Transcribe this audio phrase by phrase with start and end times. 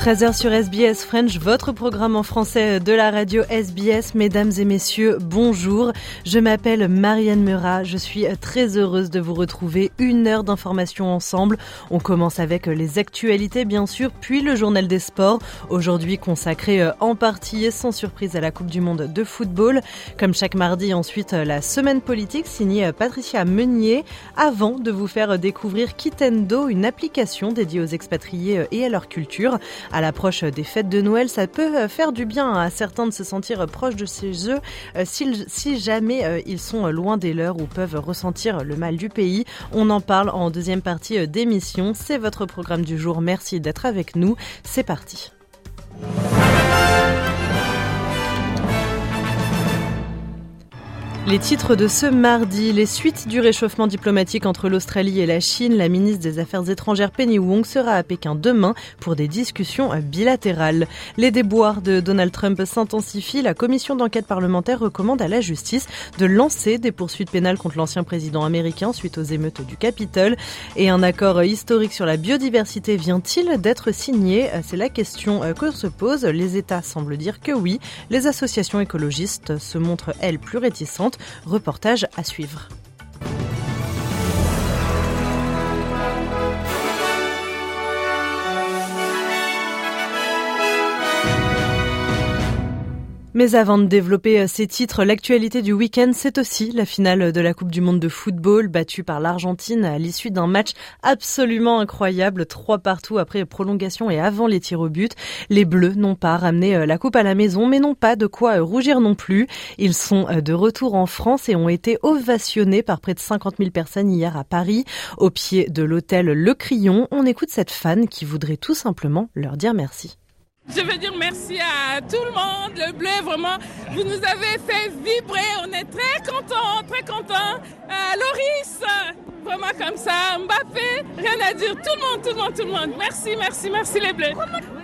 [0.00, 4.14] 13h sur SBS French, votre programme en français de la radio SBS.
[4.14, 5.92] Mesdames et messieurs, bonjour.
[6.24, 7.84] Je m'appelle Marianne Murat.
[7.84, 9.92] Je suis très heureuse de vous retrouver.
[9.98, 11.58] Une heure d'information ensemble.
[11.90, 15.38] On commence avec les actualités, bien sûr, puis le journal des sports.
[15.68, 19.82] Aujourd'hui consacré euh, en partie et sans surprise à la Coupe du Monde de football.
[20.18, 24.06] Comme chaque mardi, ensuite, la semaine politique signée Patricia Meunier.
[24.38, 29.58] Avant de vous faire découvrir Kitendo, une application dédiée aux expatriés et à leur culture.
[29.92, 33.24] À l'approche des fêtes de Noël, ça peut faire du bien à certains de se
[33.24, 34.60] sentir proches de ces eux
[34.96, 39.08] euh, si jamais euh, ils sont loin des leurs ou peuvent ressentir le mal du
[39.08, 39.44] pays.
[39.72, 41.92] On en parle en deuxième partie euh, d'émission.
[41.94, 43.20] C'est votre programme du jour.
[43.20, 44.36] Merci d'être avec nous.
[44.64, 45.32] C'est parti.
[51.30, 55.76] Les titres de ce mardi, les suites du réchauffement diplomatique entre l'Australie et la Chine,
[55.76, 60.88] la ministre des Affaires étrangères Penny Wong sera à Pékin demain pour des discussions bilatérales.
[61.18, 63.42] Les déboires de Donald Trump s'intensifient.
[63.42, 65.86] La commission d'enquête parlementaire recommande à la justice
[66.18, 70.34] de lancer des poursuites pénales contre l'ancien président américain suite aux émeutes du Capitole.
[70.74, 74.50] Et un accord historique sur la biodiversité vient-il d'être signé?
[74.64, 76.24] C'est la question que se pose.
[76.24, 77.78] Les États semblent dire que oui.
[78.10, 81.18] Les associations écologistes se montrent, elles, plus réticentes.
[81.46, 82.68] Reportage à suivre.
[93.32, 97.54] Mais avant de développer ces titres, l'actualité du week-end, c'est aussi la finale de la
[97.54, 100.72] Coupe du Monde de football, battue par l'Argentine à l'issue d'un match
[101.04, 105.12] absolument incroyable, trois partout après prolongation et avant les tirs au but.
[105.48, 108.58] Les Bleus n'ont pas ramené la Coupe à la maison, mais n'ont pas de quoi
[108.58, 109.46] rougir non plus.
[109.78, 113.70] Ils sont de retour en France et ont été ovationnés par près de 50 000
[113.70, 114.84] personnes hier à Paris,
[115.18, 117.06] au pied de l'hôtel Le Crillon.
[117.12, 120.19] On écoute cette fan qui voudrait tout simplement leur dire merci.
[120.74, 123.56] Je veux dire merci à tout le monde, le bleu, vraiment,
[123.90, 127.58] vous nous avez fait vibrer, on est très contents, très contents.
[127.88, 128.80] Euh, Loris,
[129.44, 132.70] vraiment comme ça, Mbappé, rien à dire, tout le monde, tout le monde, tout le
[132.70, 132.96] monde.
[132.98, 134.32] Merci, merci, merci les bleus.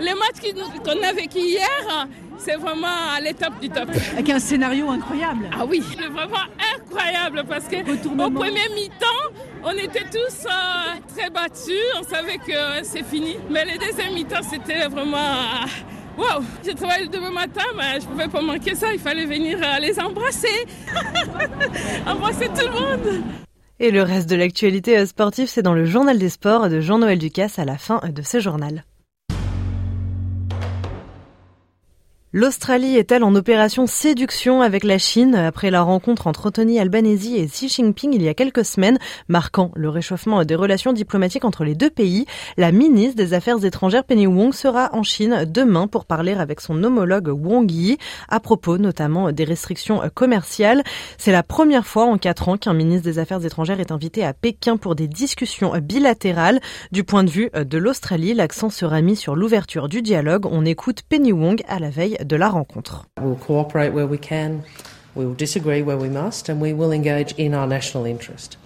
[0.00, 0.52] Les matchs
[0.84, 2.08] qu'on a vécu hier,
[2.38, 3.88] c'est vraiment à l'étape du top.
[4.12, 5.48] Avec un scénario incroyable.
[5.56, 9.06] Ah oui, vraiment incroyable parce que au premier mi-temps,
[9.66, 13.36] on était tous euh, très battus, on savait que euh, c'est fini.
[13.50, 15.66] Mais les deuxième mi-temps, c'était vraiment...
[16.16, 19.58] Wow, j'ai travaillé le demain matin, mais je pouvais pas manquer ça, il fallait venir
[19.60, 20.66] euh, les embrasser.
[22.06, 23.22] embrasser tout le monde.
[23.80, 27.58] Et le reste de l'actualité sportive, c'est dans le journal des sports de Jean-Noël Ducasse
[27.58, 28.84] à la fin de ce journal.
[32.38, 35.34] L'Australie est-elle en opération séduction avec la Chine?
[35.34, 39.70] Après la rencontre entre Anthony Albanese et Xi Jinping il y a quelques semaines, marquant
[39.74, 42.26] le réchauffement des relations diplomatiques entre les deux pays
[42.58, 46.84] La ministre des Affaires étrangères Penny Wong sera en Chine demain pour parler avec son
[46.84, 47.96] homologue Wang Yi
[48.28, 50.84] à propos notamment des restrictions commerciales.
[51.16, 54.34] C'est la première fois en quatre ans qu'un ministre des Affaires étrangères est invité à
[54.34, 56.60] Pékin pour des discussions bilatérales.
[56.92, 60.44] Du point de vue de l'Australie, l'accent sera mis sur l'ouverture du dialogue.
[60.44, 63.06] On écoute Penny Wong à la veille de la rencontre.
[63.18, 64.64] We'll cooperate where we can,
[65.14, 68.56] we will disagree where we must, and we will engage in our national interest.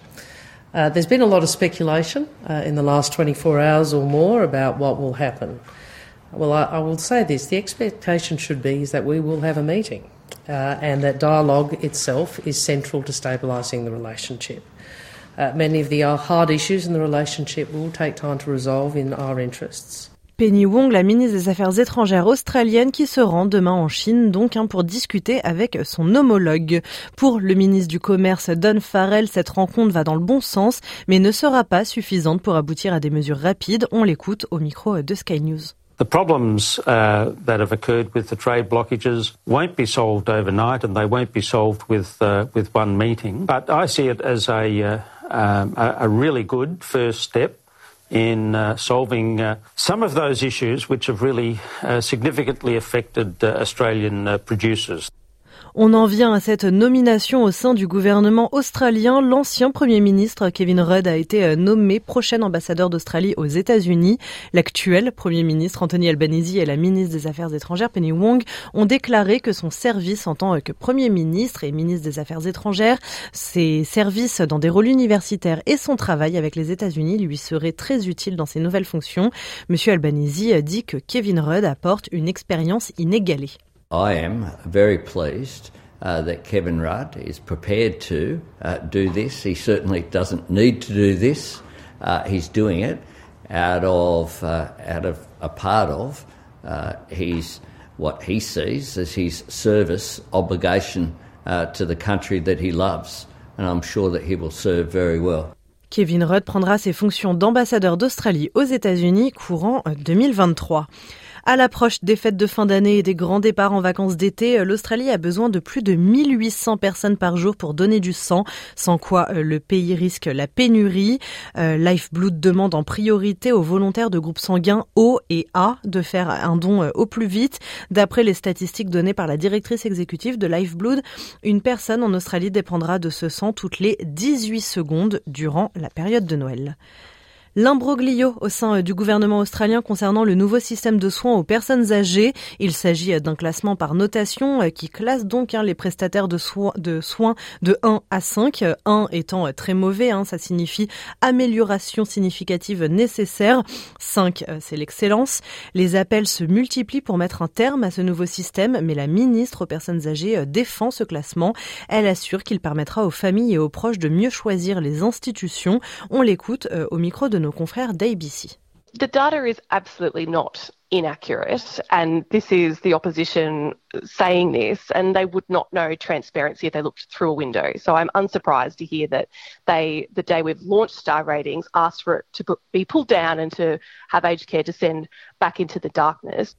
[0.73, 4.43] Uh, there's been a lot of speculation uh, in the last 24 hours or more
[4.43, 5.59] about what will happen.
[6.31, 9.57] Well, I, I, will say this the expectation should be is that we will have
[9.57, 10.09] a meeting
[10.47, 14.63] uh, and that dialogue itself is central to stabilising the relationship.
[15.37, 19.13] Uh, many of the hard issues in the relationship will take time to resolve in
[19.13, 20.10] our interests.
[20.41, 24.57] Penny Wong, la ministre des Affaires étrangères australienne, qui se rend demain en Chine, donc
[24.57, 26.81] hein, pour discuter avec son homologue.
[27.15, 31.19] Pour le ministre du Commerce Don Farrell, cette rencontre va dans le bon sens, mais
[31.19, 33.85] ne sera pas suffisante pour aboutir à des mesures rapides.
[33.91, 35.75] On l'écoute au micro de Sky News.
[35.99, 40.95] The problems uh, that have occurred with the trade blockages won't be solved overnight, and
[40.95, 43.45] they won't be solved with uh, with one meeting.
[43.45, 44.99] But I see it as a uh,
[45.29, 46.47] um, a, really.
[48.11, 53.47] In uh, solving uh, some of those issues which have really uh, significantly affected uh,
[53.59, 55.09] Australian uh, producers.
[55.73, 59.21] On en vient à cette nomination au sein du gouvernement australien.
[59.21, 64.17] L'ancien Premier ministre Kevin Rudd a été euh, nommé prochain ambassadeur d'Australie aux États-Unis.
[64.51, 69.39] L'actuel Premier ministre Anthony Albanese et la ministre des Affaires étrangères Penny Wong ont déclaré
[69.39, 72.97] que son service en tant que Premier ministre et ministre des Affaires étrangères,
[73.31, 78.09] ses services dans des rôles universitaires et son travail avec les États-Unis lui seraient très
[78.09, 79.31] utiles dans ses nouvelles fonctions.
[79.69, 83.51] Monsieur Albanese dit que Kevin Rudd apporte une expérience inégalée.
[83.91, 85.69] I am very pleased
[86.01, 89.43] uh, that Kevin Rudd is prepared to uh, do this.
[89.43, 91.61] He certainly doesn't need to do this.
[91.99, 93.01] Uh, he's doing it
[93.49, 96.25] out of uh, out of a part of
[96.63, 97.59] uh, his
[97.97, 101.13] what he sees as his service obligation
[101.45, 103.27] uh, to the country that he loves,
[103.57, 105.53] and I'm sure that he will serve very well.
[105.89, 110.87] Kevin Rudd prendra ses fonctions d'ambassadeur d'Australie aux États-Unis courant 2023.
[111.43, 114.63] À l'approche des fêtes de fin d'année et des grands départs en vacances d'été, euh,
[114.63, 118.43] l'Australie a besoin de plus de 1800 personnes par jour pour donner du sang,
[118.75, 121.17] sans quoi euh, le pays risque la pénurie.
[121.57, 126.29] Euh, Lifeblood demande en priorité aux volontaires de groupes sanguins O et A de faire
[126.29, 127.59] un don au plus vite.
[127.89, 131.01] D'après les statistiques données par la directrice exécutive de Lifeblood,
[131.43, 136.25] une personne en Australie dépendra de ce sang toutes les 18 secondes durant la période
[136.25, 136.77] de Noël.
[137.57, 141.91] L'imbroglio au sein euh, du gouvernement australien concernant le nouveau système de soins aux personnes
[141.91, 142.31] âgées.
[142.59, 146.37] Il s'agit euh, d'un classement par notation euh, qui classe donc hein, les prestataires de,
[146.37, 148.63] soins de 1 à 5.
[148.85, 150.87] 1 étant très mauvais, hein, ça signifie
[151.19, 153.63] amélioration significative nécessaire.
[153.99, 155.41] 5, c'est l'excellence.
[155.73, 159.63] Les appels se multiplient pour mettre un terme à ce nouveau système, mais la ministre
[159.63, 161.53] aux personnes âgées défend ce classement.
[161.89, 165.81] Elle assure qu'il permettra aux familles et aux proches de mieux choisir les institutions.
[166.09, 168.57] On l'écoute au micro de nos confrères d'ABC.
[168.93, 173.73] The data is absolutely not inaccurate, and this is the opposition
[174.03, 177.71] saying this, and they would not know transparency if they looked through a window.
[177.77, 179.29] So I'm unsurprised to hear that
[179.65, 183.51] they, the day we've launched star ratings, asked for it to be pulled down and
[183.53, 183.79] to
[184.09, 185.07] have aged care descend
[185.39, 186.55] back into the darkness.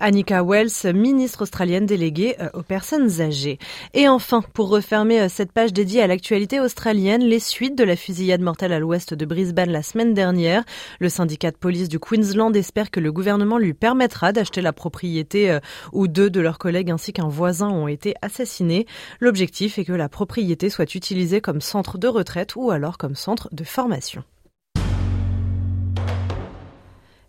[0.00, 3.58] Annika Wells, ministre australienne déléguée euh, aux personnes âgées.
[3.92, 7.96] Et enfin, pour refermer euh, cette page dédiée à l'actualité australienne, les suites de la
[7.96, 10.64] fusillade mortelle à l'ouest de Brisbane la semaine dernière.
[11.00, 15.50] Le syndicat de police du Queensland espère que le gouvernement lui permettra d'acheter la propriété
[15.50, 15.60] euh,
[15.92, 18.86] où deux de leurs collègues ainsi qu'un voisin ont été assassinés.
[19.20, 23.48] L'objectif est que la propriété soit utilisée comme centre de retraite ou alors comme centre
[23.52, 24.24] de formation.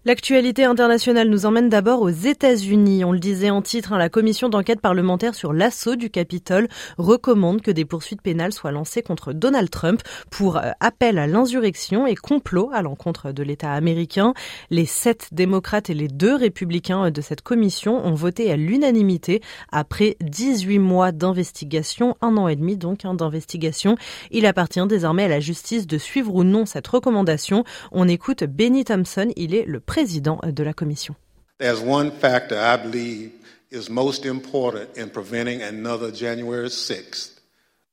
[0.03, 3.05] L'actualité internationale nous emmène d'abord aux États-Unis.
[3.05, 7.61] On le disait en titre, hein, la commission d'enquête parlementaire sur l'assaut du Capitole recommande
[7.61, 10.01] que des poursuites pénales soient lancées contre Donald Trump
[10.31, 14.33] pour euh, appel à l'insurrection et complot à l'encontre de l'État américain.
[14.71, 19.39] Les sept démocrates et les deux républicains de cette commission ont voté à l'unanimité
[19.71, 23.97] après 18 mois d'investigation, un an et demi donc hein, d'investigation.
[24.31, 27.65] Il appartient désormais à la justice de suivre ou non cette recommandation.
[27.91, 31.15] On écoute Benny Thompson, il est le président de la commission.
[31.57, 33.33] There's one factor I believe
[33.71, 37.37] is most important in preventing another January 6th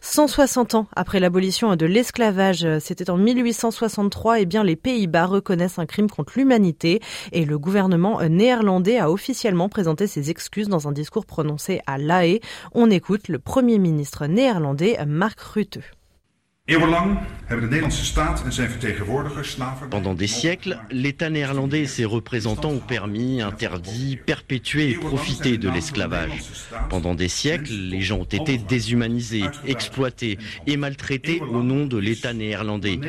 [0.00, 5.26] 160 ans après l'abolition de l'esclavage, euh, c'était en 1863, et eh bien les Pays-Bas
[5.26, 7.00] reconnaissent un crime contre l'humanité
[7.32, 12.24] et le gouvernement néerlandais a officiellement présenté ses excuses dans un discours prononcé à La
[12.26, 12.40] Haye.
[12.72, 15.80] On écoute le premier ministre néerlandais Mark Rutte.
[19.90, 25.70] Pendant des siècles, l'État néerlandais et ses représentants ont permis, interdit, perpétué et profité de
[25.70, 26.42] l'esclavage.
[26.90, 32.34] Pendant des siècles, les gens ont été déshumanisés, exploités et maltraités au nom de l'État
[32.34, 33.00] néerlandais.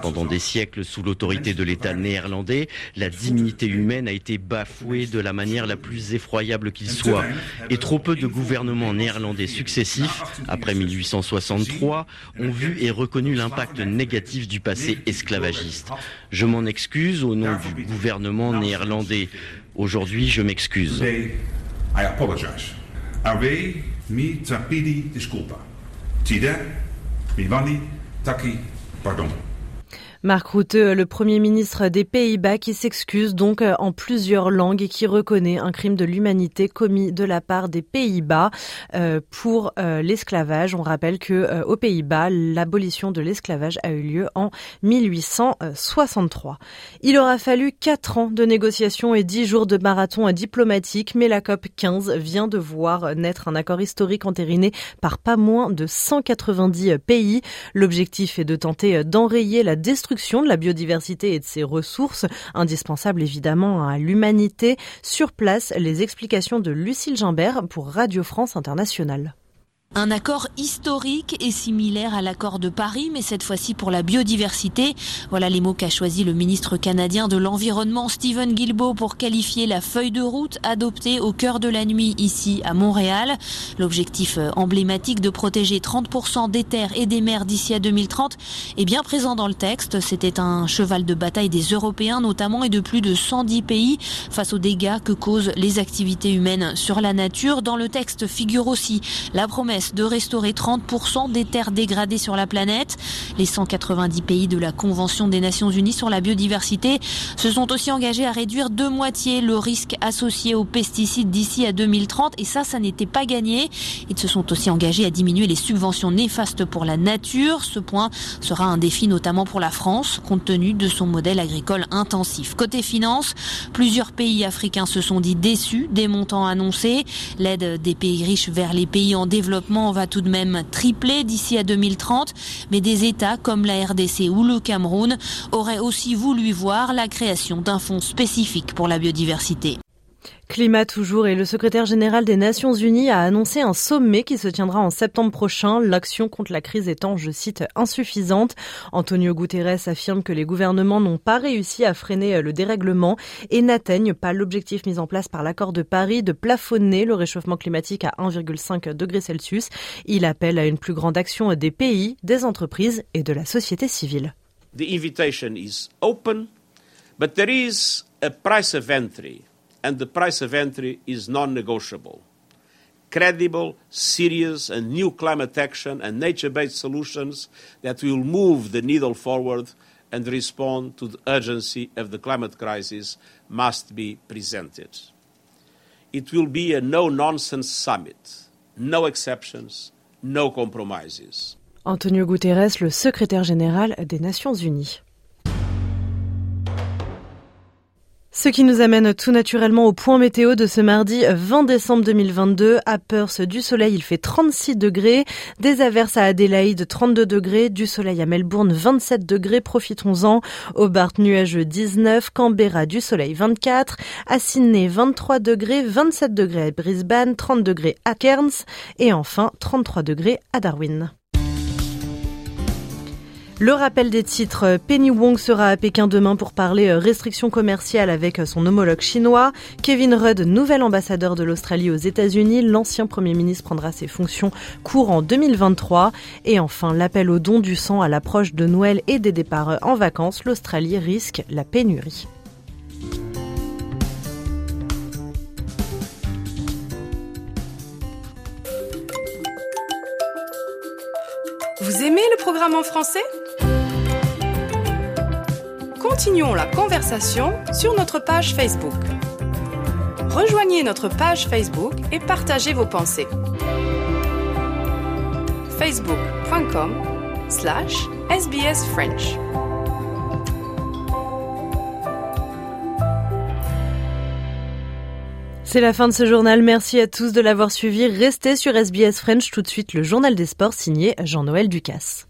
[0.00, 5.18] Pendant des siècles, sous l'autorité de l'État néerlandais, la dignité humaine a été bafouée de
[5.18, 7.24] la manière la plus effroyable qu'il soit.
[7.68, 12.06] Et trop peu de gouvernements néerlandais successifs, après 1863,
[12.38, 15.90] ont vu et reconnu l'impact négatif du passé esclavagiste.
[16.30, 19.30] Je m'en excuse au nom du gouvernement néerlandais.
[19.74, 21.02] Aujourd'hui, je m'excuse.
[29.02, 29.28] Pardon.
[30.24, 34.88] Marc Rutte, le Premier ministre des Pays-Bas, qui s'excuse donc euh, en plusieurs langues et
[34.88, 38.50] qui reconnaît un crime de l'humanité commis de la part des Pays-Bas
[38.94, 40.74] euh, pour euh, l'esclavage.
[40.74, 44.50] On rappelle que aux Pays-Bas, l'abolition de l'esclavage a eu lieu en
[44.82, 46.58] 1863.
[47.02, 51.40] Il aura fallu quatre ans de négociations et dix jours de marathon diplomatique, mais la
[51.40, 56.98] COP 15 vient de voir naître un accord historique entériné par pas moins de 190
[56.98, 57.40] pays.
[57.72, 63.22] L'objectif est de tenter d'enrayer la destruction de la biodiversité et de ses ressources, indispensables
[63.22, 64.76] évidemment à l'humanité.
[65.02, 69.34] Sur place, les explications de Lucille Gimbert pour Radio France Internationale.
[69.94, 74.94] Un accord historique et similaire à l'accord de Paris, mais cette fois-ci pour la biodiversité.
[75.30, 79.80] Voilà les mots qu'a choisi le ministre canadien de l'Environnement, Stephen Guilbeault, pour qualifier la
[79.80, 83.38] feuille de route adoptée au cœur de la nuit ici à Montréal.
[83.78, 88.36] L'objectif euh, emblématique de protéger 30% des terres et des mers d'ici à 2030
[88.76, 90.00] est bien présent dans le texte.
[90.00, 93.98] C'était un cheval de bataille des Européens notamment et de plus de 110 pays
[94.30, 97.62] face aux dégâts que causent les activités humaines sur la nature.
[97.62, 99.00] Dans le texte figure aussi
[99.32, 102.96] la promesse de restaurer 30% des terres dégradées sur la planète.
[103.38, 106.98] Les 190 pays de la Convention des Nations Unies sur la biodiversité
[107.36, 111.72] se sont aussi engagés à réduire de moitié le risque associé aux pesticides d'ici à
[111.72, 113.70] 2030 et ça, ça n'était pas gagné.
[114.10, 117.62] Ils se sont aussi engagés à diminuer les subventions néfastes pour la nature.
[117.62, 121.86] Ce point sera un défi notamment pour la France compte tenu de son modèle agricole
[121.90, 122.54] intensif.
[122.54, 123.34] Côté finance,
[123.72, 127.04] plusieurs pays africains se sont dit déçus des montants annoncés.
[127.38, 131.58] L'aide des pays riches vers les pays en développement va tout de même tripler d'ici
[131.58, 132.34] à 2030,
[132.70, 135.18] mais des États comme la RDC ou le Cameroun
[135.52, 139.78] auraient aussi voulu voir la création d'un fonds spécifique pour la biodiversité.
[140.48, 144.48] Climat toujours et le secrétaire général des Nations Unies a annoncé un sommet qui se
[144.48, 148.56] tiendra en septembre prochain, l'action contre la crise étant, je cite, insuffisante.
[148.92, 153.18] Antonio Guterres affirme que les gouvernements n'ont pas réussi à freiner le dérèglement
[153.50, 157.58] et n'atteignent pas l'objectif mis en place par l'accord de Paris de plafonner le réchauffement
[157.58, 159.68] climatique à 1,5 degré Celsius.
[160.06, 163.86] Il appelle à une plus grande action des pays, des entreprises et de la société
[163.86, 164.34] civile.
[164.76, 166.48] The invitation is open,
[167.18, 167.50] but there
[168.22, 169.47] a price of entry.
[169.88, 172.20] And the price of entry is non negotiable.
[173.10, 177.48] Credible, serious, and new climate action and nature based solutions
[177.80, 179.66] that will move the needle forward
[180.12, 183.16] and respond to the urgency of the climate crisis
[183.48, 184.92] must be presented.
[186.12, 188.22] It will be a no nonsense summit,
[188.76, 189.92] no exceptions,
[190.22, 191.56] no compromises.
[191.86, 195.00] Antonio Guterres, le secrétaire général des Nations Unies.
[198.40, 202.78] Ce qui nous amène tout naturellement au point météo de ce mardi 20 décembre 2022.
[202.86, 205.24] À Perth, du soleil, il fait 36 degrés.
[205.58, 207.68] Des averses à Adélaïde, 32 degrés.
[207.68, 209.60] Du soleil à Melbourne, 27 degrés.
[209.60, 210.40] Profitons-en.
[210.76, 212.30] Hobart, nuageux, 19.
[212.30, 213.96] Canberra, du soleil, 24.
[214.28, 215.82] À Sydney, 23 degrés.
[215.82, 218.64] 27 degrés à Brisbane, 30 degrés à Cairns.
[219.00, 221.10] Et enfin, 33 degrés à Darwin.
[223.60, 228.08] Le rappel des titres, Penny Wong sera à Pékin demain pour parler euh, restrictions commerciales
[228.08, 229.50] avec euh, son homologue chinois.
[229.82, 234.52] Kevin Rudd, nouvel ambassadeur de l'Australie aux États-Unis, l'ancien Premier ministre prendra ses fonctions
[234.84, 236.12] courant 2023.
[236.44, 239.76] Et enfin, l'appel au don du sang à l'approche de Noël et des départs euh,
[239.82, 242.28] en vacances, l'Australie risque la pénurie.
[251.80, 253.18] Vous aimez le programme en français?
[256.08, 258.94] Continuons la conversation sur notre page Facebook.
[260.30, 263.26] Rejoignez notre page Facebook et partagez vos pensées.
[265.78, 266.94] facebook.com
[267.50, 267.94] slash
[268.30, 269.36] sbsfrench
[275.64, 276.62] C'est la fin de ce journal.
[276.62, 278.06] Merci à tous de l'avoir suivi.
[278.06, 282.27] Restez sur SBS French tout de suite le journal des sports signé Jean-Noël Ducasse.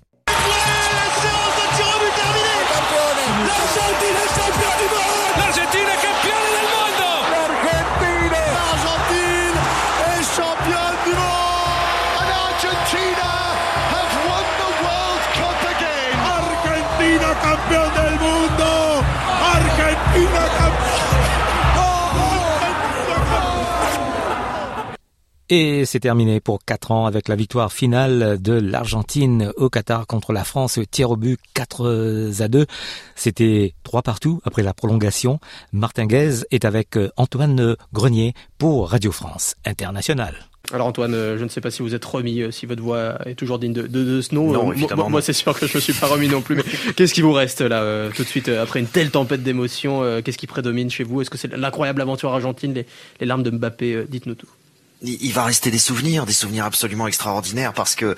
[25.50, 30.35] Et c'est terminé pour 4 ans avec la victoire finale de l'Argentine au Qatar contre
[30.35, 32.67] la France, tir au but 4 à 2.
[33.14, 35.40] C'était 3 partout après la prolongation.
[35.73, 40.35] Martin Guez est avec Antoine Grenier pour Radio France Internationale.
[40.71, 43.59] Alors Antoine, je ne sais pas si vous êtes remis, si votre voix est toujours
[43.59, 44.52] digne de, de, ce nom.
[44.52, 45.09] Non, évidemment.
[45.09, 46.57] Moi, c'est sûr que je me suis pas remis non plus.
[46.57, 46.64] Mais
[46.97, 50.47] qu'est-ce qui vous reste là tout de suite après une telle tempête d'émotions Qu'est-ce qui
[50.47, 51.23] prédomine chez vous?
[51.23, 52.85] Est-ce que c'est l'incroyable aventure argentine, les,
[53.19, 54.47] les larmes de Mbappé Dites-nous tout
[55.02, 58.17] il va rester des souvenirs, des souvenirs absolument extraordinaires parce que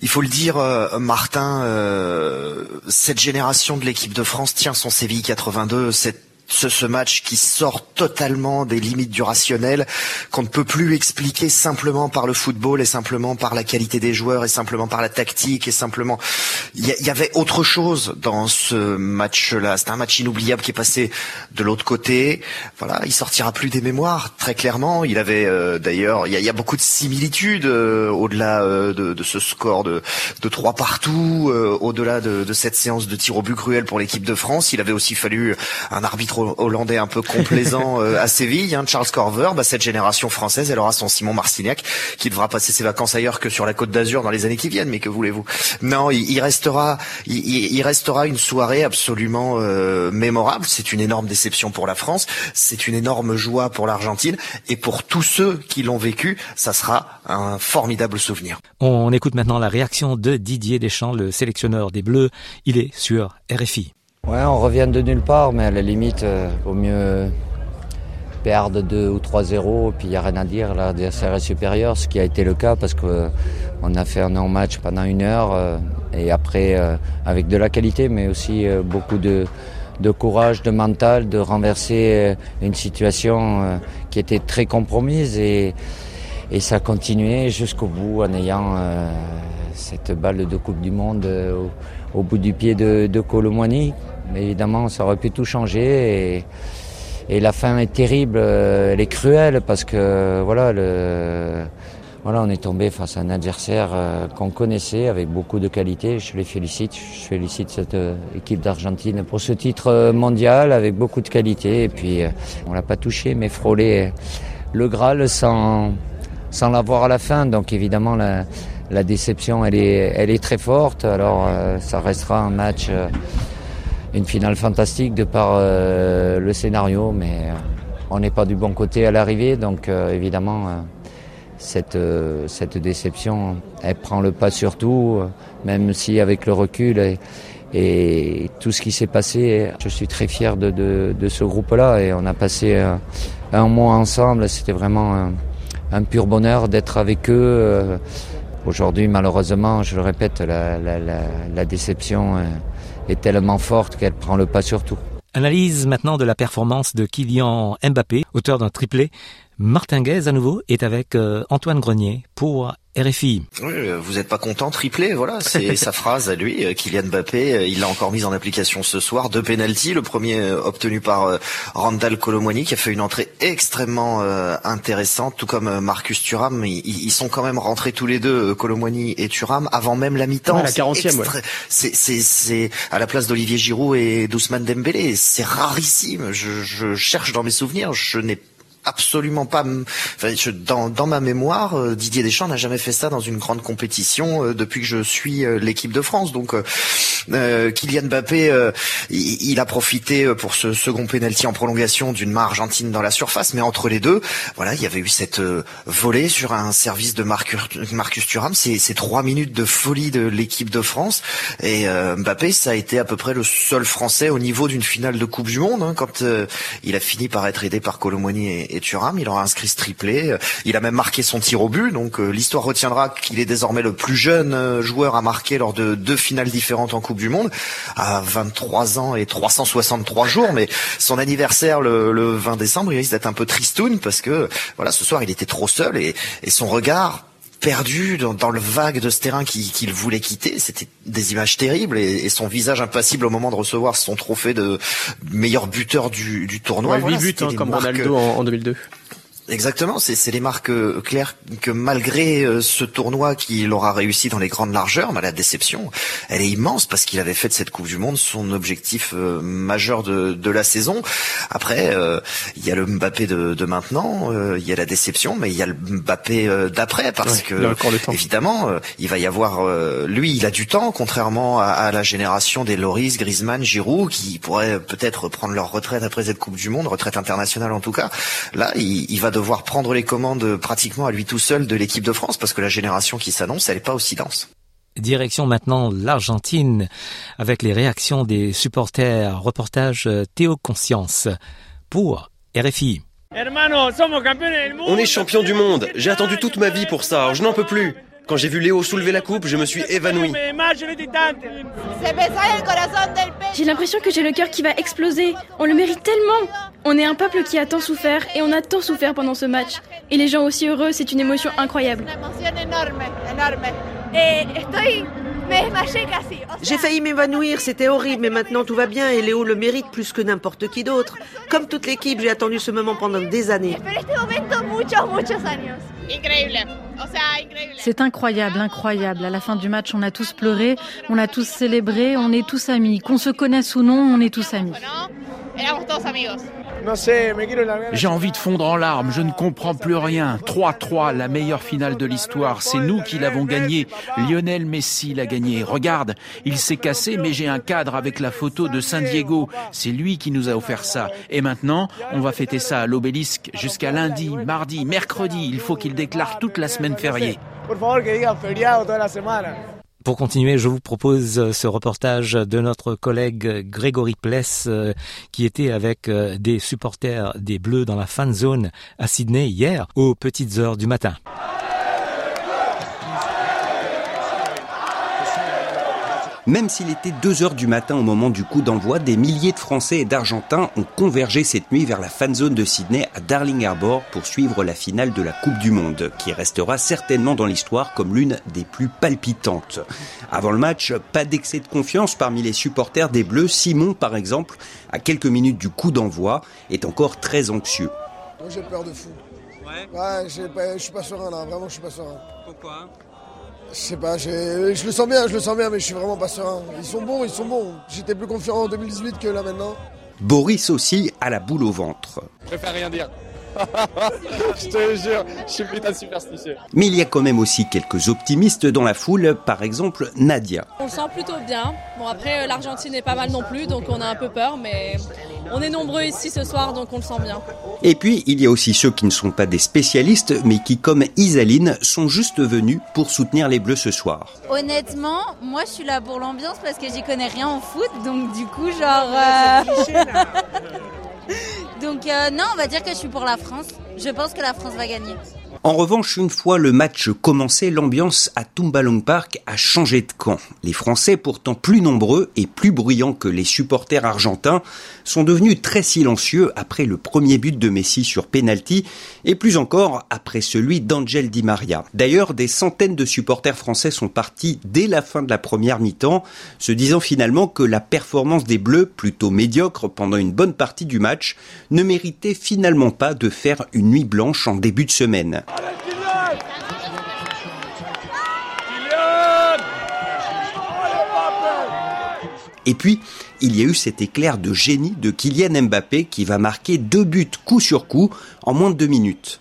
[0.00, 0.56] il faut le dire,
[0.98, 6.86] Martin, euh, cette génération de l'équipe de France tient son Séville 82, cette ce, ce,
[6.86, 9.86] match qui sort totalement des limites du rationnel,
[10.30, 14.12] qu'on ne peut plus expliquer simplement par le football et simplement par la qualité des
[14.12, 16.18] joueurs et simplement par la tactique et simplement.
[16.74, 19.76] Il y, avait autre chose dans ce match-là.
[19.76, 21.10] C'est un match inoubliable qui est passé
[21.52, 22.42] de l'autre côté.
[22.78, 25.04] Voilà, il sortira plus des mémoires très clairement.
[25.04, 29.38] Il avait euh, d'ailleurs, il, y, a beaucoup de similitudes euh, au-delà euh, de, ce
[29.38, 30.02] score de,
[30.40, 34.24] de 3 partout, au-delà de, de, cette séance de tir au but cruel pour l'équipe
[34.24, 34.72] de France.
[34.72, 35.56] Il avait aussi fallu
[35.90, 40.70] un arbitre hollandais un peu complaisant à Séville, hein, Charles Corver, bah, cette génération française,
[40.70, 41.82] elle aura son Simon Marcignac
[42.18, 44.68] qui devra passer ses vacances ailleurs que sur la Côte d'Azur dans les années qui
[44.68, 44.88] viennent.
[44.88, 45.44] Mais que voulez-vous
[45.82, 50.64] Non, il, il restera, il, il, restera une soirée absolument euh, mémorable.
[50.66, 54.36] C'est une énorme déception pour la France, c'est une énorme joie pour l'Argentine
[54.68, 58.58] et pour tous ceux qui l'ont vécu, ça sera un formidable souvenir.
[58.80, 62.30] On écoute maintenant la réaction de Didier Deschamps, le sélectionneur des Bleus.
[62.64, 63.92] Il est sur RFI.
[64.28, 67.28] Ouais, on revient de nulle part, mais à la limite, euh, au mieux
[68.44, 72.06] perdre 2 ou 3-0, puis il n'y a rien à dire, l'adversaire est supérieur, ce
[72.06, 75.78] qui a été le cas parce qu'on a fait un non-match pendant une heure, euh,
[76.12, 76.96] et après, euh,
[77.26, 79.44] avec de la qualité, mais aussi euh, beaucoup de,
[80.18, 85.74] courage, de mental, de renverser une situation qui était très compromise, et,
[86.52, 88.76] et ça a continué jusqu'au bout en ayant
[89.74, 91.28] cette balle de Coupe du Monde
[92.14, 93.94] au, bout du pied de, de Colomwani
[94.36, 96.36] évidemment, ça aurait pu tout changer.
[96.36, 96.44] Et,
[97.28, 100.72] et la fin est terrible, elle est cruelle parce que voilà,
[102.24, 103.90] voilà, on est tombé face à un adversaire
[104.36, 106.18] qu'on connaissait avec beaucoup de qualité.
[106.18, 107.96] Je les félicite, je félicite cette
[108.36, 111.84] équipe d'Argentine pour ce titre mondial avec beaucoup de qualité.
[111.84, 112.22] Et puis,
[112.66, 114.12] on l'a pas touché, mais frôlé
[114.72, 115.92] le Graal sans,
[116.50, 117.46] sans l'avoir à la fin.
[117.46, 121.04] Donc évidemment, la, déception, elle est très forte.
[121.04, 121.48] Alors,
[121.80, 122.90] ça restera un match
[124.14, 127.54] une finale fantastique de par euh, le scénario, mais euh,
[128.10, 130.84] on n'est pas du bon côté à l'arrivée, donc euh, évidemment
[131.56, 131.96] cette,
[132.46, 135.20] cette déception, elle prend le pas sur tout,
[135.64, 140.58] même si avec le recul et, tout ce qui s'est passé, je suis très fier
[140.58, 142.84] de, de, ce groupe-là et on a passé
[143.52, 145.32] un, mois ensemble, c'était vraiment un,
[145.90, 147.98] un, pur bonheur d'être avec eux.
[148.66, 152.36] Aujourd'hui, malheureusement, je le répète, la, la déception
[153.08, 154.98] est tellement forte qu'elle prend le pas sur tout.
[155.34, 159.10] Analyse maintenant de la performance de Kylian Mbappé, auteur d'un triplé.
[159.58, 161.16] Martin Guez à nouveau est avec
[161.48, 163.42] Antoine Grenier pour RFI.
[163.62, 166.74] Oui, vous n'êtes pas content, triplé, voilà, c'est sa phrase à lui.
[166.74, 169.30] Kylian Mbappé, il l'a encore mise en application ce soir.
[169.30, 171.38] Deux pénalties, le premier obtenu par
[171.74, 174.20] Randall Colomwani qui a fait une entrée extrêmement
[174.64, 176.64] intéressante, tout comme Marcus Thuram.
[176.66, 180.26] Ils, ils, sont quand même rentrés tous les deux, Colomwani et Thuram, avant même la
[180.26, 180.56] mi-temps.
[180.56, 181.42] Ouais, la 40e, ouais.
[181.68, 185.16] C'est à la place d'Olivier Giroud et d'Ousmane Dembélé.
[185.16, 186.32] C'est rarissime.
[186.32, 188.38] Je, je cherche dans mes souvenirs, je n'ai
[188.84, 189.64] absolument pas.
[190.16, 193.38] Enfin, je, dans, dans, ma mémoire, euh, Didier Deschamps n'a jamais fait ça dans une
[193.38, 196.32] grande compétition euh, depuis que je suis euh, l'équipe de France.
[196.32, 196.54] Donc,
[197.28, 198.70] Kylian Mbappé,
[199.10, 203.12] il, il, a profité pour ce second penalty en prolongation d'une main argentine dans la
[203.12, 204.20] surface, mais entre les deux,
[204.56, 205.40] voilà, il y avait eu cette
[205.86, 207.60] volée sur un service de Marcus,
[207.92, 208.54] Marcus Thuram.
[208.54, 211.22] C'est ces trois minutes de folie de l'équipe de France.
[211.62, 215.18] Et Mbappé, ça a été à peu près le seul Français au niveau d'une finale
[215.18, 216.24] de Coupe du Monde hein, quand
[216.82, 219.18] il a fini par être aidé par Colomboigny et, et Thuram.
[219.18, 220.36] Il aura inscrit ce triplé.
[220.64, 221.92] Il a même marqué son tir au but.
[221.92, 225.72] Donc euh, l'histoire retiendra qu'il est désormais le plus jeune euh, joueur à marquer lors
[225.72, 227.50] de deux finales différentes en Coupe du Monde,
[227.96, 230.52] à 23 ans et 363 jours.
[230.52, 234.48] Mais son anniversaire le, le 20 décembre, il risque d'être un peu tristoun parce que
[234.76, 237.24] voilà, ce soir il était trop seul et, et son regard
[237.62, 240.58] perdu dans, dans, le vague de ce terrain qu'il qu voulait quitter.
[240.58, 244.52] C'était des images terribles et, et, son visage impassible au moment de recevoir son trophée
[244.52, 244.78] de
[245.30, 246.96] meilleur buteur du, du tournoi.
[246.96, 248.76] Ouais, voilà, 8 buts hein, comme Ronaldo en, en 2002.
[249.52, 254.38] Exactement, c'est les marques euh, claires que malgré euh, ce tournoi qu'il aura réussi dans
[254.38, 255.90] les grandes largeurs, bah, la déception,
[256.30, 259.42] elle est immense parce qu'il avait fait de cette Coupe du Monde son objectif euh,
[259.42, 261.02] majeur de, de, la saison.
[261.50, 261.94] Après,
[262.56, 265.56] il y a le Mbappé de, de maintenant, il y a la déception, mais il
[265.56, 267.74] y a le Mbappé d'après parce que
[268.10, 269.66] évidemment, il va y avoir,
[270.06, 274.38] lui, il a du temps, contrairement à, à la génération des Loris, Griezmann, Giroud, qui
[274.38, 278.10] pourraient peut-être prendre leur retraite après cette Coupe du Monde, retraite internationale en tout cas.
[278.54, 282.04] Là, il, il va devoir prendre les commandes pratiquement à lui tout seul de l'équipe
[282.04, 284.48] de France parce que la génération qui s'annonce, elle n'est pas aussi dense.
[284.96, 286.88] Direction maintenant l'Argentine
[287.38, 289.40] avec les réactions des supporters.
[289.40, 291.28] Reportage Théo Conscience
[291.88, 293.02] pour RFI.
[294.86, 295.88] On est champion du monde.
[295.94, 297.32] J'ai attendu toute ma vie pour ça.
[297.32, 297.94] Je n'en peux plus.
[298.32, 300.32] Quand j'ai vu Léo soulever la coupe, je me suis évanoui.
[303.52, 305.34] J'ai l'impression que j'ai le cœur qui va exploser.
[305.58, 306.50] On le mérite tellement.
[306.86, 309.44] On est un peuple qui a tant souffert et on a tant souffert pendant ce
[309.44, 309.82] match.
[310.10, 312.06] Et les gens aussi heureux, c'est une émotion incroyable.
[316.62, 320.12] J'ai failli m'évanouir, c'était horrible, mais maintenant tout va bien et Léo le mérite plus
[320.12, 321.16] que n'importe qui d'autre.
[321.50, 323.76] Comme toute l'équipe, j'ai attendu ce moment pendant des années.
[327.78, 329.24] C'est incroyable, incroyable.
[329.24, 330.76] À la fin du match, on a tous pleuré,
[331.08, 333.00] on a tous célébré, on est tous amis.
[333.00, 334.72] Qu'on se connaisse ou non, on est tous amis.
[337.92, 340.38] J'ai envie de fondre en larmes, je ne comprends plus rien.
[340.46, 343.86] 3-3, la meilleure finale de l'histoire, c'est nous qui l'avons gagné.
[344.16, 345.62] Lionel Messi l'a gagné.
[345.62, 346.14] Regarde,
[346.44, 349.48] il s'est cassé, mais j'ai un cadre avec la photo de San Diego.
[349.70, 351.10] C'est lui qui nous a offert ça.
[351.30, 355.48] Et maintenant, on va fêter ça à l'obélisque jusqu'à lundi, mardi, mercredi.
[355.52, 357.38] Il faut qu'il déclare toute la semaine fériée.
[360.04, 364.92] Pour continuer, je vous propose euh, ce reportage de notre collègue Grégory Pless euh,
[365.30, 369.86] qui était avec euh, des supporters des Bleus dans la fan zone à Sydney hier
[369.94, 371.14] aux petites heures du matin.
[376.48, 379.60] Même s'il était 2 heures du matin au moment du coup d'envoi, des milliers de
[379.60, 383.64] Français et d'Argentins ont convergé cette nuit vers la fan zone de Sydney à Darling
[383.64, 387.94] Harbour pour suivre la finale de la Coupe du Monde, qui restera certainement dans l'histoire
[387.94, 389.78] comme l'une des plus palpitantes.
[390.32, 393.46] Avant le match, pas d'excès de confiance parmi les supporters des Bleus.
[393.46, 394.56] Simon, par exemple,
[394.90, 397.90] à quelques minutes du coup d'envoi, est encore très anxieux.
[398.40, 399.10] Moi j'ai peur de fou.
[399.64, 402.18] Ouais, ouais je suis pas serein là, vraiment je suis pas serein.
[402.44, 402.88] Pourquoi?
[403.72, 406.16] Je sais pas, je le sens bien, je le sens bien, mais je suis vraiment
[406.16, 406.62] pas serein.
[406.78, 407.74] Ils sont bons, ils sont bons.
[407.88, 409.74] J'étais plus confiant en 2018 que là maintenant.
[410.20, 412.22] Boris aussi a la boule au ventre.
[412.42, 413.10] Je préfère rien dire.
[414.56, 416.56] je te jure, je suis putain superstitieux.
[416.72, 420.66] Mais il y a quand même aussi quelques optimistes dans la foule, par exemple Nadia.
[420.80, 421.74] On le sent plutôt bien.
[421.98, 424.96] Bon après l'Argentine est pas mal non plus, donc on a un peu peur, mais
[425.50, 427.40] on est nombreux ici ce soir, donc on le sent bien.
[427.82, 430.78] Et puis il y a aussi ceux qui ne sont pas des spécialistes, mais qui
[430.78, 434.32] comme Isaline sont juste venus pour soutenir les Bleus ce soir.
[434.50, 438.32] Honnêtement, moi je suis là pour l'ambiance parce que j'y connais rien en foot, donc
[438.34, 439.08] du coup genre...
[439.10, 440.04] Euh,
[441.80, 443.66] Donc euh, non, on va dire que je suis pour la France.
[443.96, 445.14] Je pense que la France va gagner.
[445.64, 450.40] En revanche, une fois le match commencé, l'ambiance à Tumbalong Park a changé de camp.
[450.64, 454.60] Les Français, pourtant plus nombreux et plus bruyants que les supporters argentins,
[455.04, 458.84] sont devenus très silencieux après le premier but de Messi sur penalty
[459.24, 461.84] et plus encore après celui d'Angel Di Maria.
[461.94, 466.24] D'ailleurs, des centaines de supporters français sont partis dès la fin de la première mi-temps,
[466.58, 470.98] se disant finalement que la performance des Bleus, plutôt médiocre pendant une bonne partie du
[470.98, 471.36] match,
[471.70, 475.44] ne méritait finalement pas de faire une nuit blanche en début de semaine.
[482.66, 483.00] Et puis,
[483.40, 487.04] il y a eu cet éclair de génie de Kylian Mbappé qui va marquer deux
[487.04, 488.10] buts coup sur coup
[488.42, 489.40] en moins de deux minutes.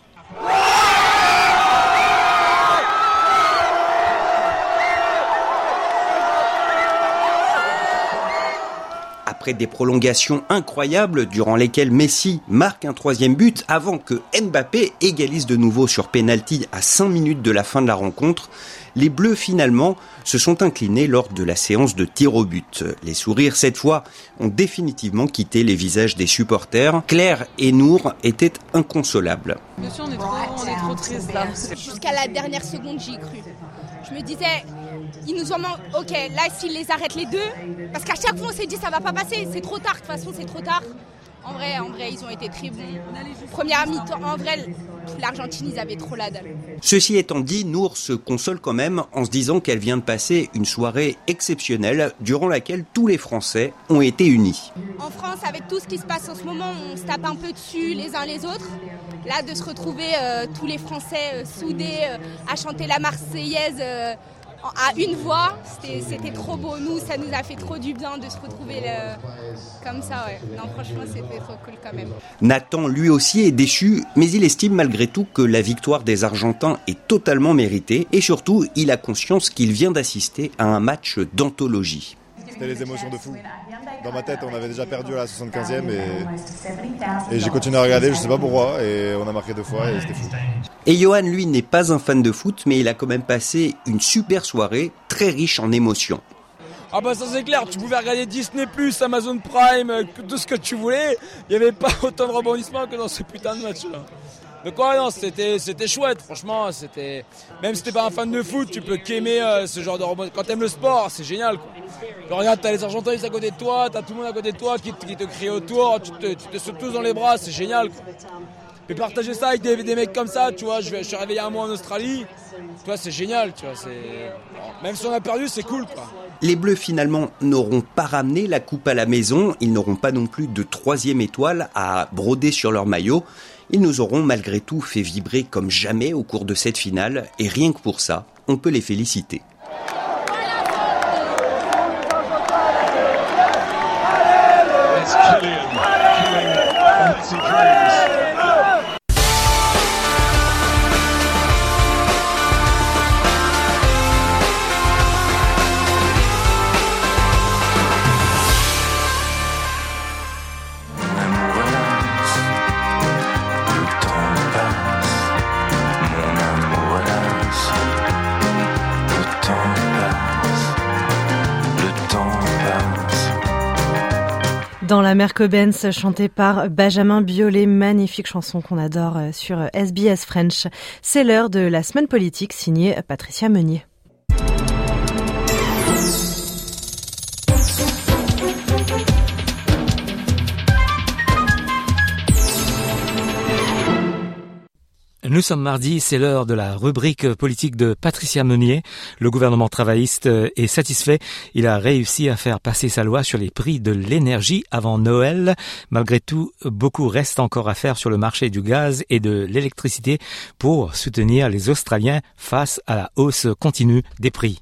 [9.42, 15.48] après des prolongations incroyables durant lesquelles Messi marque un troisième but avant que Mbappé égalise
[15.48, 18.52] de nouveau sur penalty à 5 minutes de la fin de la rencontre,
[18.96, 22.84] les Bleus finalement se sont inclinés lors de la séance de tir au but.
[23.04, 24.04] Les sourires cette fois
[24.40, 27.02] ont définitivement quitté les visages des supporters.
[27.08, 29.58] Claire et Nour étaient inconsolables.
[29.78, 31.48] Monsieur, on est trop, triste là.
[31.76, 33.38] Jusqu'à la dernière seconde, j'y ai cru.
[34.10, 34.66] Je me disais,
[35.28, 35.58] ils nous ont
[35.98, 37.38] Ok, là, s'ils les arrêtent les deux,
[37.94, 40.00] parce qu'à chaque fois, on s'est dit, ça va pas passer, c'est trop tard, de
[40.00, 40.82] toute façon, c'est trop tard.
[41.44, 42.78] En vrai, en vrai, ils ont été très bons.
[43.52, 44.68] Première mi-temps, en vrai,
[45.20, 46.56] l'Argentine, ils avaient trop la dalle.
[46.82, 50.50] Ceci étant dit, Nour se console quand même en se disant qu'elle vient de passer
[50.54, 54.72] une soirée exceptionnelle durant laquelle tous les Français ont été unis.
[55.00, 57.36] En France, avec tout ce qui se passe en ce moment, on se tape un
[57.36, 58.70] peu dessus les uns les autres.
[59.26, 62.18] Là, de se retrouver euh, tous les Français euh, soudés euh,
[62.52, 63.82] à chanter la Marseillaise
[64.64, 66.78] à une voix, c'était trop beau.
[66.78, 68.84] Nous, ça nous a fait trop du bien de se retrouver
[69.84, 70.26] comme ça.
[70.28, 70.40] Ouais.
[70.56, 72.10] Non, franchement, c'était trop cool quand même.
[72.42, 76.78] Nathan, lui aussi, est déçu, mais il estime malgré tout que la victoire des Argentins
[76.88, 82.18] est totalement méritée et surtout, il a conscience qu'il vient d'assister à un match d'anthologie.
[82.52, 83.36] C'était les émotions de fou.
[84.04, 87.84] Dans ma tête, on avait déjà perdu à la 75e et, et j'ai continué à
[87.84, 90.28] regarder, je sais pas pourquoi, et on a marqué deux fois et c'était fou.
[90.86, 93.76] Et Johan, lui, n'est pas un fan de foot, mais il a quand même passé
[93.86, 96.22] une super soirée, très riche en émotions.
[96.94, 98.66] Ah bah ça c'est clair, tu pouvais regarder Disney+,
[99.00, 101.18] Amazon Prime, tout ce que tu voulais,
[101.50, 104.04] il n'y avait pas autant de rebondissements que dans ce putain de match là.
[104.64, 107.26] Donc ouais non, c'était c'était chouette, franchement, c'était
[107.62, 110.04] même si t'es pas un fan de foot, tu peux qu'aimer euh, ce genre de
[110.04, 110.42] rebondissement.
[110.42, 112.38] Quand t'aimes le sport, c'est génial quoi.
[112.38, 114.58] regarde, t'as les Argentins à côté de toi, t'as tout le monde à côté de
[114.58, 117.52] toi qui, te crie autour, tu te, tu te sautes tous dans les bras, c'est
[117.52, 118.06] génial quoi.
[118.96, 121.66] Partager ça avec des, mecs comme ça, tu vois, je, je suis réveillé un mois
[121.66, 124.34] en Australie, tu vois, c'est génial, tu vois, c'est...
[124.84, 125.86] Même si on a perdu, c'est cool.
[126.42, 130.26] Les Bleus finalement n'auront pas ramené la coupe à la maison, ils n'auront pas non
[130.26, 133.24] plus de troisième étoile à broder sur leur maillot.
[133.74, 137.48] Ils nous auront malgré tout fait vibrer comme jamais au cours de cette finale, et
[137.48, 139.42] rien que pour ça, on peut les féliciter.
[174.92, 175.16] Dans la
[175.48, 180.68] Benz, chantée par Benjamin Biolay, magnifique chanson qu'on adore euh, sur SBS French.
[181.02, 183.86] C'est l'heure de la semaine politique signée Patricia Meunier.
[195.32, 198.84] Nous sommes mardi, c'est l'heure de la rubrique politique de Patricia Meunier.
[199.18, 201.20] Le gouvernement travailliste est satisfait.
[201.54, 205.56] Il a réussi à faire passer sa loi sur les prix de l'énergie avant Noël.
[205.90, 210.20] Malgré tout, beaucoup reste encore à faire sur le marché du gaz et de l'électricité
[210.60, 214.62] pour soutenir les Australiens face à la hausse continue des prix.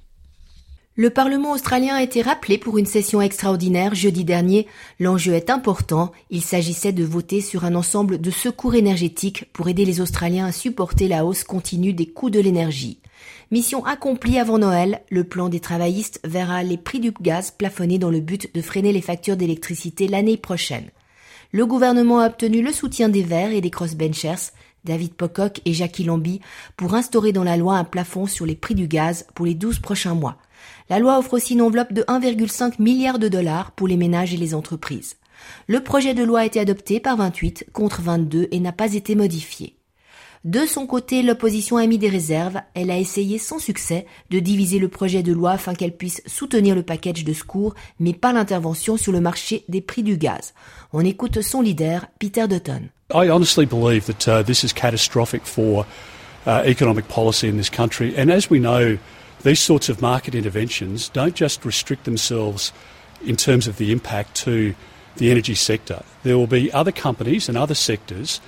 [1.00, 4.68] Le Parlement australien a été rappelé pour une session extraordinaire jeudi dernier.
[5.00, 6.12] L'enjeu est important.
[6.30, 10.52] Il s'agissait de voter sur un ensemble de secours énergétiques pour aider les Australiens à
[10.52, 13.00] supporter la hausse continue des coûts de l'énergie.
[13.50, 18.12] Mission accomplie avant Noël, le plan des travaillistes verra les prix du gaz plafonnés dans
[18.12, 20.90] le but de freiner les factures d'électricité l'année prochaine.
[21.54, 24.52] Le gouvernement a obtenu le soutien des Verts et des crossbenchers,
[24.84, 26.42] David Pocock et Jackie Lambie,
[26.76, 29.80] pour instaurer dans la loi un plafond sur les prix du gaz pour les 12
[29.80, 30.36] prochains mois.
[30.89, 34.38] La loi offre aussi une enveloppe de 1,5 milliard de dollars pour les ménages et
[34.38, 35.17] les entreprises.
[35.67, 39.15] Le projet de loi a été adopté par 28 contre 22 et n'a pas été
[39.15, 39.76] modifié.
[40.45, 42.62] De son côté, l'opposition a mis des réserves.
[42.74, 46.76] Elle a essayé sans succès de diviser le projet de loi afin qu'elle puisse soutenir
[46.76, 50.54] le package de secours, mais pas l'intervention sur le marché des prix du gaz.
[50.93, 52.89] On écoute son leader, Peter Dutton.
[53.13, 55.86] I honestly believe that uh, this is catastrophic for
[56.48, 58.13] uh, economic policy in this country.
[58.17, 58.98] And as we know,
[59.43, 62.73] these sorts of market interventions don't just restrict themselves
[63.25, 64.75] in terms of the impact to
[65.17, 66.04] the energy sector.
[66.23, 68.41] There will be other companies and other sectors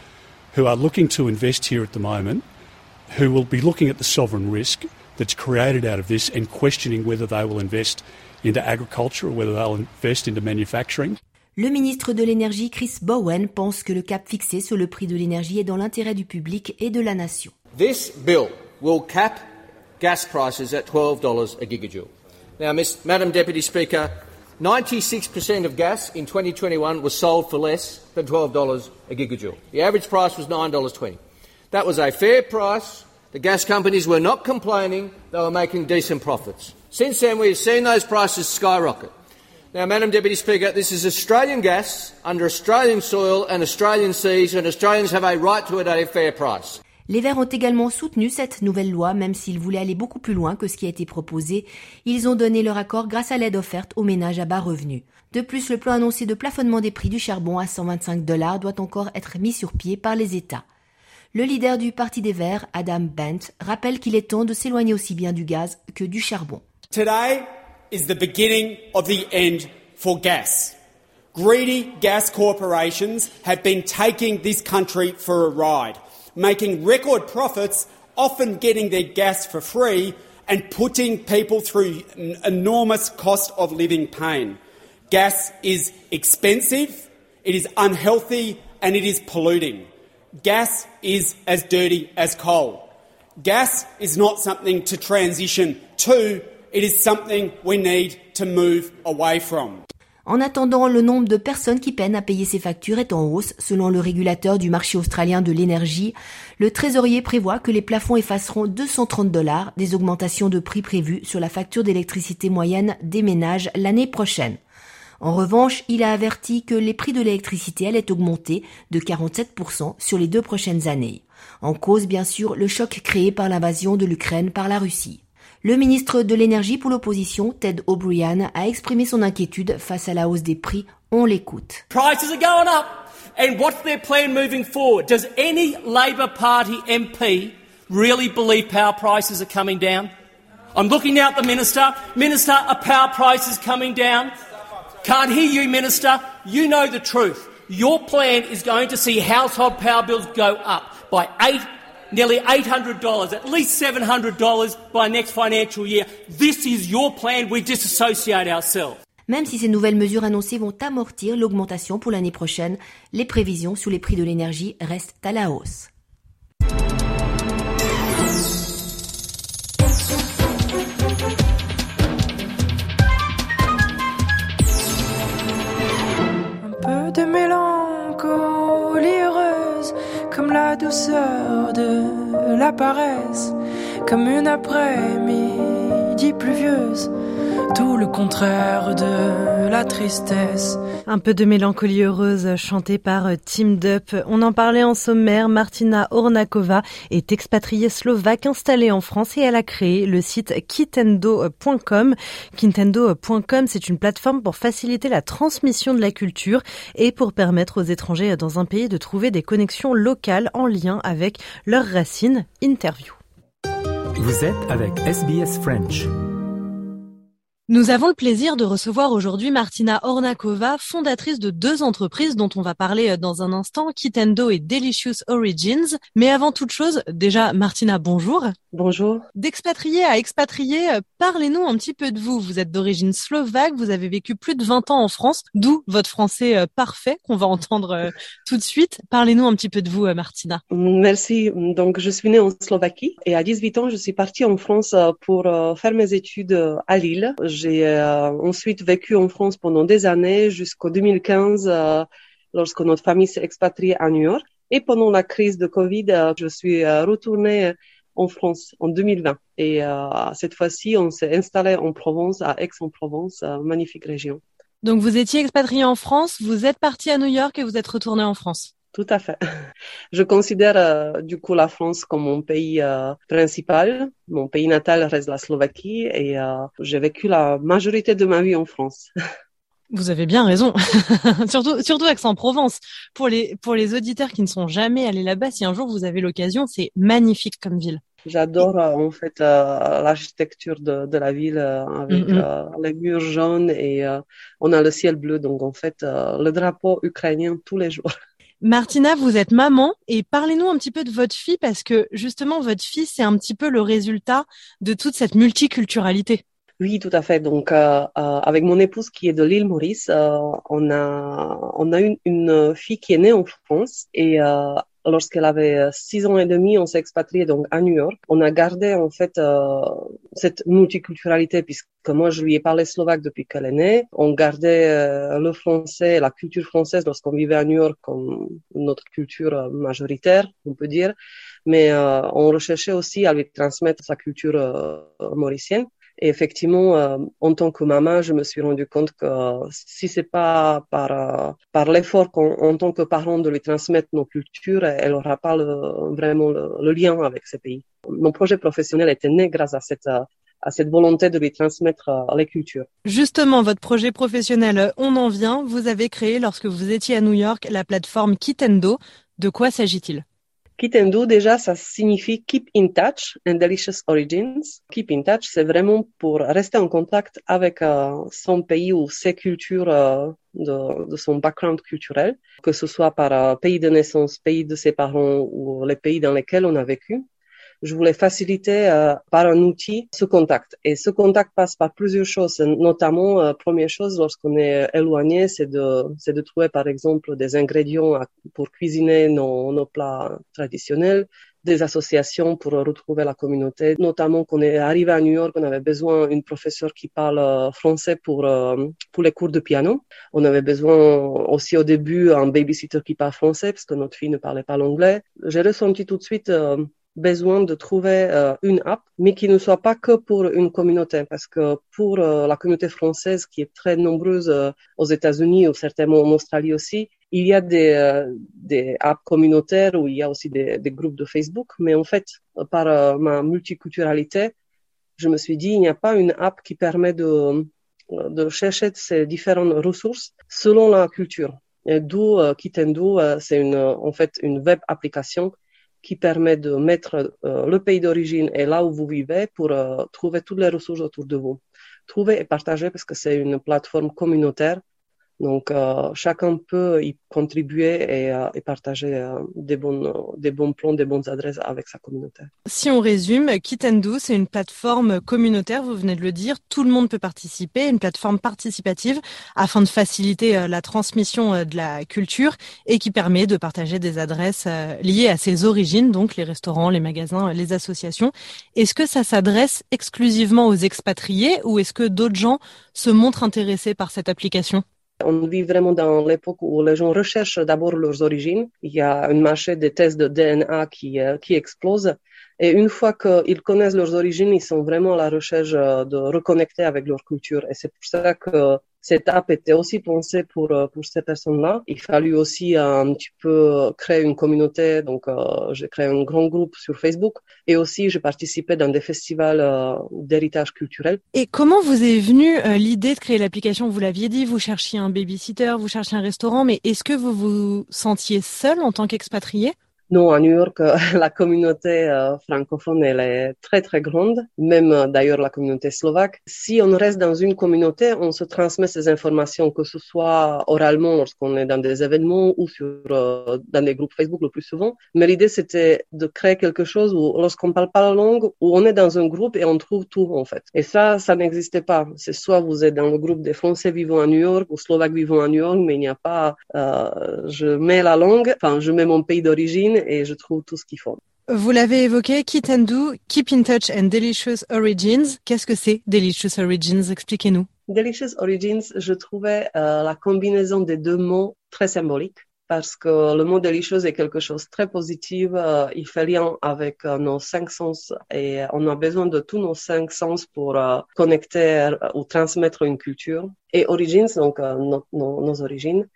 [0.54, 2.44] who are looking to invest here at the moment
[3.18, 4.86] who will be looking at the sovereign risk
[5.18, 8.04] that's created out of this and questioning whether they will invest
[8.44, 11.18] into agriculture or whether they'll invest into manufacturing.
[11.58, 15.16] Le ministre de l'Énergie, Chris Bowen, pense que le cap fixé sur le prix de
[15.16, 17.52] l'énergie est dans l'intérêt du public et de la nation.
[17.78, 18.48] This bill
[18.82, 19.42] will cap
[20.02, 22.10] gas prices at $12 a gigajoule.
[22.60, 24.12] Now, Ms, Madam Deputy Speaker,
[24.60, 29.58] 96% of gas in 2021 was sold for less than $12 a gigajoule.
[29.72, 31.18] The average price was $9.20.
[31.72, 33.06] That was a fair price.
[33.32, 36.74] The gas companies were not complaining, they were making decent profits.
[36.90, 39.12] Since then, we've seen those prices skyrocket.
[39.74, 44.68] Now, Madam Deputy Speaker, this is Australian gas under Australian soil and Australian seas, and
[44.68, 46.82] Australians have a right to it at a fair price.
[47.12, 50.56] Les Verts ont également soutenu cette nouvelle loi, même s'ils voulaient aller beaucoup plus loin
[50.56, 51.66] que ce qui a été proposé.
[52.06, 55.02] Ils ont donné leur accord grâce à l'aide offerte aux ménages à bas revenus.
[55.34, 58.80] De plus, le plan annoncé de plafonnement des prix du charbon à 125 dollars doit
[58.80, 60.64] encore être mis sur pied par les États.
[61.34, 65.14] Le leader du Parti des Verts, Adam Bent, rappelle qu'il est temps de s'éloigner aussi
[65.14, 66.62] bien du gaz que du charbon.
[66.92, 67.42] Today
[67.92, 70.78] is the beginning of the end for gas.
[71.34, 75.98] Greedy gas corporations have been taking this country for a ride,
[76.36, 80.14] making record profits, often getting their gas for free,
[80.48, 82.04] and putting people through
[82.44, 84.58] enormous cost of living pain.
[85.10, 87.10] Gas is expensive,
[87.44, 89.88] it is unhealthy, and it is polluting.
[90.44, 92.90] Gas is as dirty as coal.
[93.42, 99.40] Gas is not something to transition to, it is something we need to move away
[99.40, 99.84] from.
[100.32, 103.54] En attendant, le nombre de personnes qui peinent à payer ces factures est en hausse.
[103.60, 106.14] Selon le régulateur du marché australien de l'énergie,
[106.58, 111.42] le trésorier prévoit que les plafonds effaceront 230 dollars des augmentations de prix prévues sur
[111.42, 114.56] la facture d'électricité moyenne des ménages l'année prochaine.
[115.20, 120.18] En revanche, il a averti que les prix de l'électricité allaient augmenter de 47% sur
[120.18, 121.24] les deux prochaines années.
[121.62, 125.26] En cause, bien sûr, le choc créé par l'invasion de l'Ukraine par la Russie.
[125.64, 130.28] Le ministre de l'énergie pour l'opposition, Ted O'Brien, a exprimé son inquiétude face à la
[130.28, 130.88] hausse des prix.
[131.12, 131.86] On l'écoute.
[131.90, 132.86] Prices are going up.
[133.38, 135.06] And what's their plan moving forward?
[135.06, 137.52] Does any Labor Party MP
[137.92, 140.10] really believe power prices are coming down?
[140.76, 141.94] I'm looking at the minister.
[142.16, 144.32] Minister, are power prices coming down?
[145.04, 146.20] Can't hear you, minister.
[146.44, 147.48] You know the truth.
[147.70, 151.62] Your plan is going to see household power bills go up by eight
[152.12, 156.06] nearly $800, at least $700 by next financial year.
[156.30, 157.50] This is your plan.
[157.50, 158.98] We disassociate ourselves.
[159.28, 162.78] Même si ces nouvelles mesures annoncées vont amortir l'augmentation pour l'année prochaine,
[163.14, 165.88] les prévisions sur les prix de l'énergie restent à la hausse.
[176.64, 177.81] Un peu de comme
[180.72, 183.54] la douceur de la paresse,
[184.08, 187.12] comme une après-midi pluvieuse
[187.74, 190.78] tout le contraire de la tristesse.
[191.08, 194.16] Un peu de mélancolie heureuse chantée par Team Dup.
[194.26, 195.50] On en parlait en sommaire.
[195.50, 202.16] Martina Ornakova est expatriée slovaque installée en France et elle a créé le site Kitendo.com.
[202.56, 206.62] Kitendo.com, c'est une plateforme pour faciliter la transmission de la culture
[206.96, 211.00] et pour permettre aux étrangers dans un pays de trouver des connexions locales en lien
[211.04, 212.46] avec leurs racines.
[212.62, 213.14] Interview.
[214.16, 216.06] Vous êtes avec SBS French.
[217.74, 222.62] Nous avons le plaisir de recevoir aujourd'hui Martina Ornakova, fondatrice de deux entreprises dont on
[222.62, 225.98] va parler euh, dans un instant, Kitendo et Delicious Origins.
[226.14, 228.46] Mais avant toute chose, déjà, Martina, bonjour.
[228.74, 229.22] Bonjour.
[229.36, 232.42] D'expatrié à expatrié, euh, parlez-nous un petit peu de vous.
[232.42, 236.10] Vous êtes d'origine slovaque, vous avez vécu plus de 20 ans en France, d'où votre
[236.10, 238.12] français euh, parfait qu'on va entendre
[238.48, 239.00] tout de suite.
[239.10, 240.60] Parlez-nous un petit peu de vous, Martina.
[240.72, 241.50] Merci.
[241.56, 244.94] Donc, je suis née en Slovaquie et à 18 ans, je suis partie en France
[245.22, 245.44] pour
[245.78, 247.34] faire mes études à Lille.
[247.62, 252.04] J'ai euh, ensuite vécu en France pendant des années jusqu'au 2015 euh,
[252.54, 254.44] lorsque notre famille s'est expatriée à New York.
[254.72, 257.74] Et pendant la crise de Covid, euh, je suis retournée
[258.16, 259.38] en France en 2020.
[259.58, 259.82] Et
[260.34, 264.42] cette fois-ci, on s'est installé en Provence, à Aix-en-Provence, magnifique région.
[264.84, 267.88] Donc vous étiez expatrié en France, vous êtes parti à New York et vous êtes
[267.88, 268.76] retourné en France.
[268.94, 269.38] Tout à fait.
[270.12, 274.10] Je considère euh, du coup la France comme mon pays euh, principal.
[274.28, 278.56] Mon pays natal reste la Slovaquie et euh, j'ai vécu la majorité de ma vie
[278.56, 279.10] en France.
[279.94, 280.74] Vous avez bien raison.
[281.50, 282.80] surtout, surtout Aix-en-Provence.
[283.14, 286.06] Pour les, pour les auditeurs qui ne sont jamais allés là-bas, si un jour vous
[286.06, 288.00] avez l'occasion, c'est magnifique comme ville.
[288.26, 292.26] J'adore en fait l'architecture de, de, la ville avec
[292.82, 294.08] les murs jaunes et
[294.62, 295.40] on a le ciel bleu.
[295.40, 298.12] Donc en fait, le drapeau ukrainien tous les jours.
[298.64, 302.62] Martina, vous êtes maman et parlez-nous un petit peu de votre fille parce que justement
[302.62, 304.46] votre fille c'est un petit peu le résultat
[304.82, 306.46] de toute cette multiculturalité.
[306.80, 307.40] Oui, tout à fait.
[307.40, 310.38] Donc, euh, euh, avec mon épouse qui est de l'île Maurice, euh,
[310.70, 314.38] on a on a une, une, fille qui est née en France et
[315.06, 318.18] lorsqu'elle avait euh, six ans et demi, on s'est expatrié donc à New York.
[318.30, 319.82] On a gardé en fait euh,
[320.34, 324.04] cette multiculturalité puisque moi je lui ai parlé slovaque depuis qu'elle est née.
[324.12, 329.04] On gardait euh, le français, la culture française lorsqu'on vivait à New York comme notre
[329.06, 331.14] culture majoritaire, on peut dire.
[331.66, 334.58] Mais on recherchait aussi à lui transmettre sa culture
[335.36, 335.86] mauricienne.
[336.22, 339.26] Et effectivement, euh, en tant que maman, je me suis rendu compte que
[339.72, 344.26] si c'est pas par euh, par l'effort en tant que parent de lui transmettre nos
[344.26, 347.84] cultures, elle aura pas vraiment le, lien avec ce pays.
[348.08, 350.08] Mon projet professionnel était né grâce à cette
[350.62, 352.86] à cette volonté de lui transmettre euh, les cultures.
[353.06, 355.64] Justement, votre projet professionnel, on en vient.
[355.66, 359.00] Vous avez créé, lorsque vous étiez à New York, la plateforme Kitendo.
[359.40, 360.24] De quoi s'agit-il?
[360.82, 364.82] Kitendo, déjà, ça signifie Keep in Touch and Delicious Origins.
[364.92, 369.36] Keep in Touch, c'est vraiment pour rester en contact avec euh, son pays ou ses
[369.36, 374.66] cultures euh, de, son background culturel, que ce soit par euh, pays de naissance, pays
[374.66, 377.26] de ses parents ou les pays dans lesquels on a vécu
[377.82, 380.78] je voulais faciliter euh, par un outil ce contact.
[380.84, 385.68] Et ce contact passe par plusieurs choses, notamment, euh, première chose, lorsqu'on est éloigné, c'est
[385.68, 388.20] de, c'est de trouver, par exemple, des ingrédients
[388.54, 391.28] pour cuisiner nos, nos plats traditionnels,
[391.64, 393.96] des associations pour retrouver la communauté.
[394.00, 397.40] Notamment, quand on est arrivé à New York, on avait besoin d'une professeure qui parle
[397.40, 400.04] euh, français pour, euh, pour les cours de piano.
[400.34, 400.96] On avait besoin
[401.56, 404.78] aussi au début un babysitter qui parle français parce que notre fille ne parlait pas
[404.78, 405.22] l'anglais.
[405.46, 406.52] J'ai ressenti tout de suite
[407.16, 411.26] besoin de trouver euh, une app, mais qui ne soit pas que pour une communauté,
[411.26, 415.74] parce que pour euh, la communauté française qui est très nombreuse euh, aux États-Unis ou
[415.74, 420.30] certainement en Australie aussi, il y a des, des apps communautaires où il y a
[420.30, 422.26] aussi des, des groupes de Facebook, mais en fait,
[422.70, 424.52] par ma multiculturalité,
[425.16, 427.66] je me suis dit, il n'y a pas une app qui permet de,
[428.10, 431.58] de chercher ces différentes ressources selon la culture.
[431.86, 435.54] D'où Kitendo, c'est une, en fait une web application
[436.02, 440.06] qui permet de mettre euh, le pays d'origine et là où vous vivez pour euh,
[440.12, 441.60] trouver toutes les ressources autour de vous.
[442.08, 444.82] Trouver et partager parce que c'est une plateforme communautaire
[445.42, 450.94] donc, euh, chacun peut y contribuer et, euh, partager euh, des, bons, des bons plans,
[450.94, 452.44] des bonnes adresses avec sa communauté.
[452.68, 456.92] Si on résume, Kitendo, c'est une plateforme communautaire, vous venez de le dire, tout le
[456.92, 459.20] monde peut participer, une plateforme participative
[459.56, 464.68] afin de faciliter la transmission de la culture et qui permet de partager des adresses
[465.02, 468.32] liées à ses origines, donc les restaurants, les magasins, les associations.
[468.76, 472.60] Est-ce que ça s'adresse exclusivement aux expatriés ou est-ce que d'autres gens
[472.94, 474.84] se montrent intéressés par cette application?
[475.26, 478.70] On vit vraiment dans l'époque où les gens recherchent d'abord leurs origines.
[478.82, 482.16] Il y a un marché des tests de DNA qui, euh, qui explose.
[482.60, 486.18] Et une fois qu'ils connaissent leurs origines, ils sont vraiment à la recherche euh, de
[486.18, 487.66] reconnecter avec leur culture.
[487.70, 491.84] Et c'est pour ça que cette app était aussi pensée pour euh, pour ces personnes-là.
[491.88, 495.02] Il fallut aussi un petit peu créer une communauté.
[495.02, 497.36] Donc, euh, j'ai créé un grand groupe sur Facebook
[497.68, 501.20] et aussi j'ai participé dans des festivals euh, d'héritage culturel.
[501.34, 503.90] Et comment vous est venue l'idée de créer l'application?
[503.90, 507.34] Vous l'aviez dit, vous cherchiez un babysitter, vous cherchiez un restaurant, mais est-ce que vous
[507.34, 509.74] vous sentiez seul en tant qu'expatrié?
[510.12, 510.80] Non, à New York,
[511.14, 516.42] la communauté euh, francophone, elle est très, très grande, même euh, d'ailleurs la communauté slovaque.
[516.46, 521.16] Si on reste dans une communauté, on se transmet ces informations, que ce soit oralement
[521.16, 524.98] lorsqu'on est dans des événements ou sur, euh, dans des groupes Facebook le plus souvent.
[525.16, 528.86] Mais l'idée, c'était de créer quelque chose où, lorsqu'on parle pas la langue, où on
[528.86, 530.66] est dans un groupe et on trouve tout, en fait.
[530.74, 532.06] Et ça, ça n'existait pas.
[532.18, 535.14] C'est soit vous êtes dans le groupe des Français vivant à New York ou Slovaques
[535.14, 538.92] vivant à New York, mais il n'y a pas, je mets la langue, enfin, je
[538.92, 541.18] mets mon pays d'origine et je trouve tout ce qu'il faut.
[541.54, 545.38] Vous l'avez évoqué, Kit and Do, Keep in Touch and Delicious Origins.
[545.44, 547.12] Qu'est-ce que c'est Delicious Origins?
[547.12, 547.66] Expliquez-nous.
[547.90, 552.38] Delicious Origins, je trouvais euh, la combinaison des deux mots très symbolique
[552.70, 555.50] parce que le mot delicious est quelque chose de très positif.
[555.54, 559.58] Euh, il fait lien avec euh, nos cinq sens et on a besoin de tous
[559.58, 560.80] nos cinq sens pour
[561.16, 563.50] connecter ou transmettre une culture.
[563.74, 564.60] Et origins, donc
[565.12, 566.08] nos origines,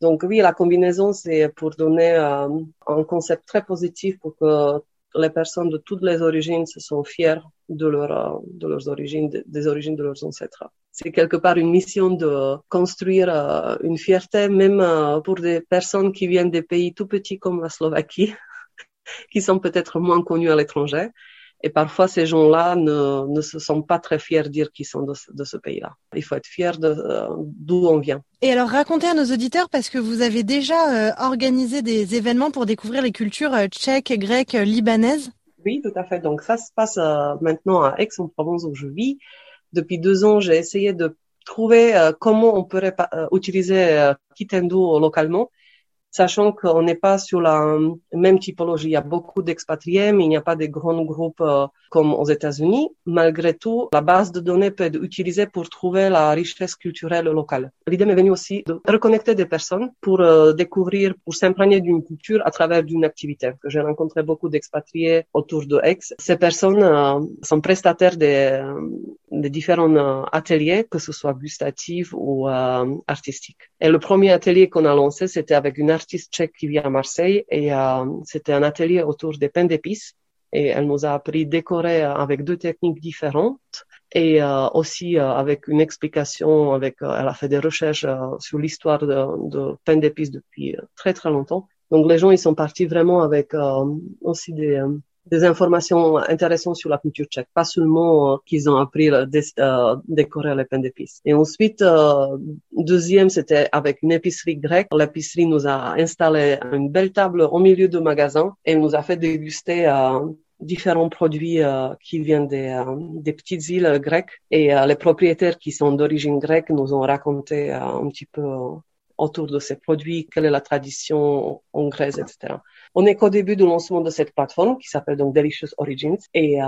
[0.00, 2.48] donc oui, la combinaison, c'est pour donner euh,
[2.86, 4.80] un concept très positif pour que
[5.14, 9.66] les personnes de toutes les origines se sont fiers de, euh, de leurs origines, des
[9.66, 10.64] origines de leurs ancêtres.
[10.92, 14.82] C'est quelque part une mission de construire euh, une fierté, même
[15.22, 18.32] pour des personnes qui viennent des pays tout petits comme la Slovaquie,
[19.30, 21.08] qui sont peut-être moins connus à l'étranger.
[21.62, 25.02] Et parfois, ces gens-là ne, ne se sentent pas très fiers de dire qu'ils sont
[25.02, 25.92] de, de ce pays-là.
[26.14, 28.22] Il faut être fier euh, d'où on vient.
[28.40, 32.50] Et alors, racontez à nos auditeurs, parce que vous avez déjà euh, organisé des événements
[32.50, 35.30] pour découvrir les cultures euh, tchèques, grecques, libanaises.
[35.66, 36.20] Oui, tout à fait.
[36.20, 36.96] Donc, ça se passe
[37.42, 39.18] maintenant à Aix-en-Provence où je vis.
[39.74, 42.96] Depuis deux ans, j'ai essayé de trouver comment on pourrait
[43.30, 45.50] utiliser Kitendo localement
[46.10, 48.88] sachant qu'on n'est pas sur la euh, même typologie.
[48.88, 52.12] Il y a beaucoup d'expatriés, mais il n'y a pas de grands groupes euh, comme
[52.14, 52.88] aux États-Unis.
[53.06, 57.72] Malgré tout, la base de données peut être utilisée pour trouver la richesse culturelle locale.
[57.86, 62.40] L'idée m'est venue aussi de reconnecter des personnes pour euh, découvrir, pour s'imprégner d'une culture
[62.44, 63.52] à travers d'une activité.
[63.64, 65.98] J'ai rencontré beaucoup d'expatriés autour de Aix.
[66.18, 66.84] Ces personnes
[67.42, 68.62] sont prestataires des,
[69.30, 72.48] des différents ateliers, que ce soit gustatifs ou
[73.06, 73.64] artistiques.
[73.80, 76.90] Et le premier atelier qu'on a lancé, c'était avec une artiste tchèque qui vit à
[76.98, 80.08] Marseille et euh, c'était un atelier autour des pains d'épices.
[80.52, 83.76] Et elle nous a appris décorer avec deux techniques différentes
[84.22, 88.06] et euh, aussi euh, avec une explication avec elle a fait des recherches
[88.46, 89.18] sur l'histoire de,
[89.54, 90.68] de d'épices depuis
[91.00, 91.62] très très longtemps.
[91.92, 93.48] Donc les gens ils sont partis vraiment avec
[94.30, 94.72] aussi des
[95.26, 99.26] des informations intéressantes sur la culture tchèque, pas seulement euh, qu'ils ont appris à
[99.58, 101.20] euh, décorer les pains d'épices.
[101.24, 102.38] Et ensuite, euh,
[102.72, 104.88] deuxième, c'était avec une épicerie grecque.
[104.96, 109.16] L'épicerie nous a installé une belle table au milieu du magasin et nous a fait
[109.16, 109.90] déguster
[110.58, 111.58] différents produits
[112.02, 114.40] qui viennent des, petites îles grecques.
[114.50, 118.42] Et les propriétaires qui sont d'origine grecque nous ont raconté un petit peu
[119.20, 122.54] autour de ces produits, quelle est la tradition hongroise, etc.
[122.96, 126.60] On est qu'au début du lancement de cette plateforme qui s'appelle donc Delicious Origins et
[126.60, 126.66] euh,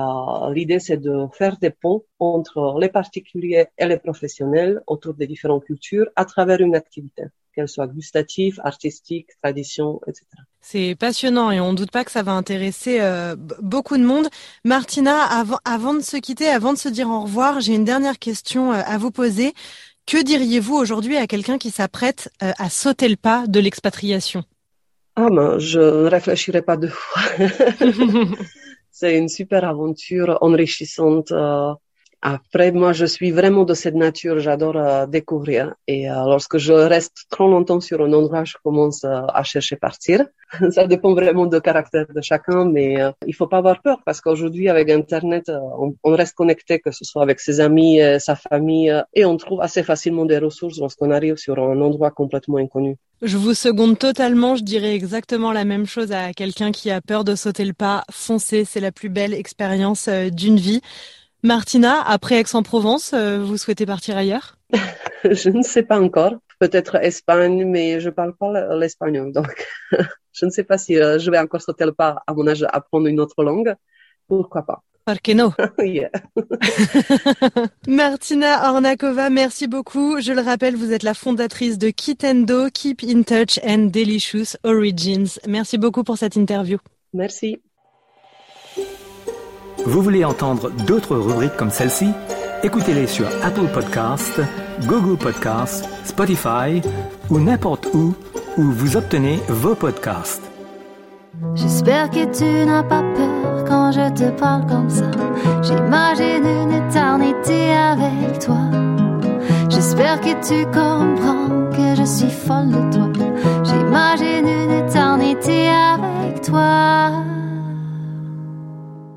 [0.53, 5.65] l'idée c'est de faire des ponts entre les particuliers et les professionnels autour des différentes
[5.65, 10.27] cultures à travers une activité qu'elle soit gustative, artistique, tradition, etc.
[10.61, 14.29] C'est passionnant et on ne doute pas que ça va intéresser euh, beaucoup de monde.
[14.65, 18.19] Martina, avant, avant de se quitter, avant de se dire au revoir, j'ai une dernière
[18.21, 19.55] question euh, à vous poser.
[20.07, 24.45] Que diriez-vous aujourd'hui à quelqu'un qui s'apprête à sauter le pas de l'expatriation?
[25.17, 27.23] Ah ben, je ne réfléchirai pas deux fois.
[28.91, 31.33] C'est une super aventure enrichissante.
[31.33, 31.75] Euh,
[32.25, 35.75] après, moi, je suis vraiment de cette nature, j'adore euh, découvrir.
[35.89, 39.75] Et euh, lorsque je reste trop longtemps sur un endroit, je commence euh, à chercher
[39.75, 40.25] partir.
[40.71, 42.97] Ça dépend vraiment du caractère de chacun, mais
[43.27, 47.05] il faut pas avoir peur parce qu'aujourd'hui, avec Internet, on, on, reste connecté, que ce
[47.05, 51.37] soit avec ses amis, sa famille, et on trouve assez facilement des ressources lorsqu'on arrive
[51.37, 52.97] sur un endroit complètement inconnu.
[53.23, 57.25] Je vous seconde totalement, je dirais exactement la même chose à quelqu'un qui a peur
[57.25, 58.05] de sauter le pas.
[58.11, 60.83] Foncez, c'est la plus belle expérience d'une vie.
[61.45, 64.59] Martina, après Aix-en-Provence, euh, vous souhaitez partir ailleurs?
[65.25, 66.35] Je ne sais pas encore.
[66.61, 69.33] Peut-être Espagne, mais je parle pas l'espagnol.
[69.33, 69.67] Donc,
[70.33, 72.65] je ne sais pas si euh, je vais encore sauter le pas à mon âge
[72.73, 73.75] apprendre une autre langue.
[74.29, 74.83] Pourquoi pas?
[75.25, 75.53] Que non
[77.89, 80.21] Martina Ornakova, merci beaucoup.
[80.21, 85.41] Je le rappelle, vous êtes la fondatrice de Kitendo, Keep in Touch and Delicious Origins.
[85.49, 86.79] Merci beaucoup pour cette interview.
[87.13, 87.61] Merci.
[89.85, 92.09] Vous voulez entendre d'autres rubriques comme celle-ci?
[92.63, 94.41] Écoutez-les sur Apple Podcasts,
[94.87, 96.81] Google Podcasts, Spotify
[97.31, 98.15] ou n'importe où
[98.57, 100.43] où vous obtenez vos podcasts.
[101.55, 105.11] J'espère que tu n'as pas peur quand je te parle comme ça.
[105.63, 108.59] J'imagine une éternité avec toi.
[109.69, 113.09] J'espère que tu comprends que je suis folle de toi.
[113.65, 117.11] J'imagine une éternité avec toi.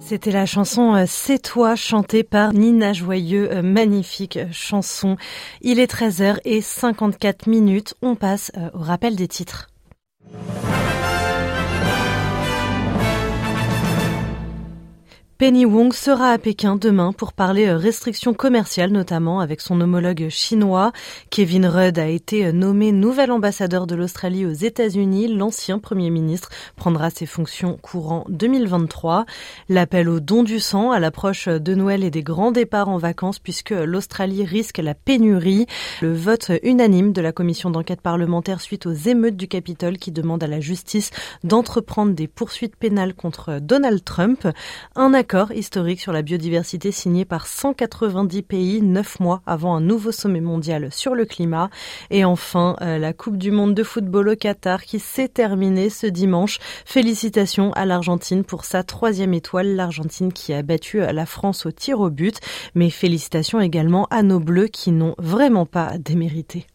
[0.07, 5.17] C'était la chanson euh, C'est toi chantée par Nina Joyeux, euh, magnifique chanson.
[5.61, 9.67] Il est 13h et 54 minutes, on passe euh, au rappel des titres.
[15.37, 20.29] Penny Wong sera à Pékin demain pour parler euh, restrictions commerciales, notamment avec son homologue
[20.29, 20.93] chinois.
[21.29, 25.27] Kevin Rudd a été euh, nommé nouvel ambassadeur de l'Australie aux États-Unis.
[25.27, 29.25] L'ancien premier ministre prendra ses fonctions courant 2023.
[29.67, 33.39] L'appel au don du sang à l'approche de Noël et des grands départs en vacances
[33.39, 35.65] puisque l'Australie risque la pénurie.
[36.01, 40.43] Le vote unanime de la commission d'enquête parlementaire suite aux émeutes du Capitole qui demande
[40.45, 41.11] à la justice
[41.43, 44.47] d'entreprendre des poursuites pénales contre Donald Trump.
[44.95, 50.11] Un accord historique sur la biodiversité signé par 190 pays neuf mois avant un nouveau
[50.11, 51.71] sommet mondial sur le climat.
[52.11, 56.05] Et enfin, euh, la Coupe du monde de football au Qatar qui s'est terminée ce
[56.05, 56.59] dimanche.
[56.85, 62.01] Félicitations à l'Argentine pour sa troisième étoile, l'Argentine qui a battu la France au tir
[62.01, 62.37] au but.
[62.75, 66.67] Mais félicitations également à nos Bleus qui n'ont vraiment pas démérité.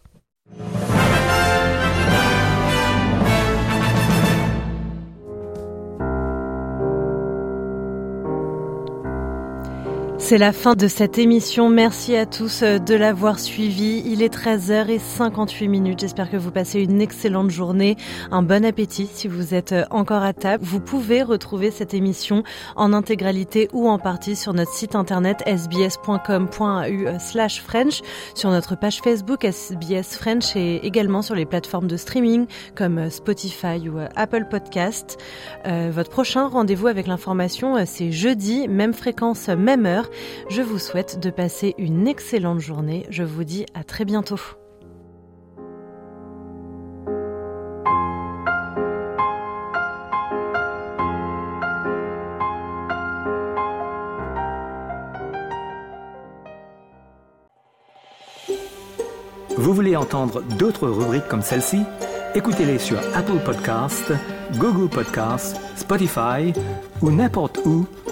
[10.30, 11.70] C'est la fin de cette émission.
[11.70, 14.00] Merci à tous euh, de l'avoir suivi.
[14.06, 15.98] Il est 13h58 minutes.
[15.98, 17.96] J'espère que vous passez une excellente journée.
[18.30, 20.62] Un bon appétit si vous êtes euh, encore à table.
[20.64, 22.44] Vous pouvez retrouver cette émission
[22.76, 28.00] en intégralité ou en partie sur notre site internet sbs.com.au slash French,
[28.36, 33.10] sur notre page Facebook SBS French et également sur les plateformes de streaming comme euh,
[33.10, 35.18] Spotify ou Apple Podcast.
[35.64, 40.08] votre prochain rendez-vous avec l'information, c'est jeudi, même fréquence, même heure.
[40.48, 43.06] Je vous souhaite de passer une excellente journée.
[43.10, 44.40] Je vous dis à très bientôt.
[59.56, 61.82] Vous voulez entendre d'autres rubriques comme celle-ci?
[62.34, 64.12] Écoutez-les sur Apple Podcasts,
[64.56, 66.52] Google Podcasts, Spotify
[67.02, 67.86] ou n'importe où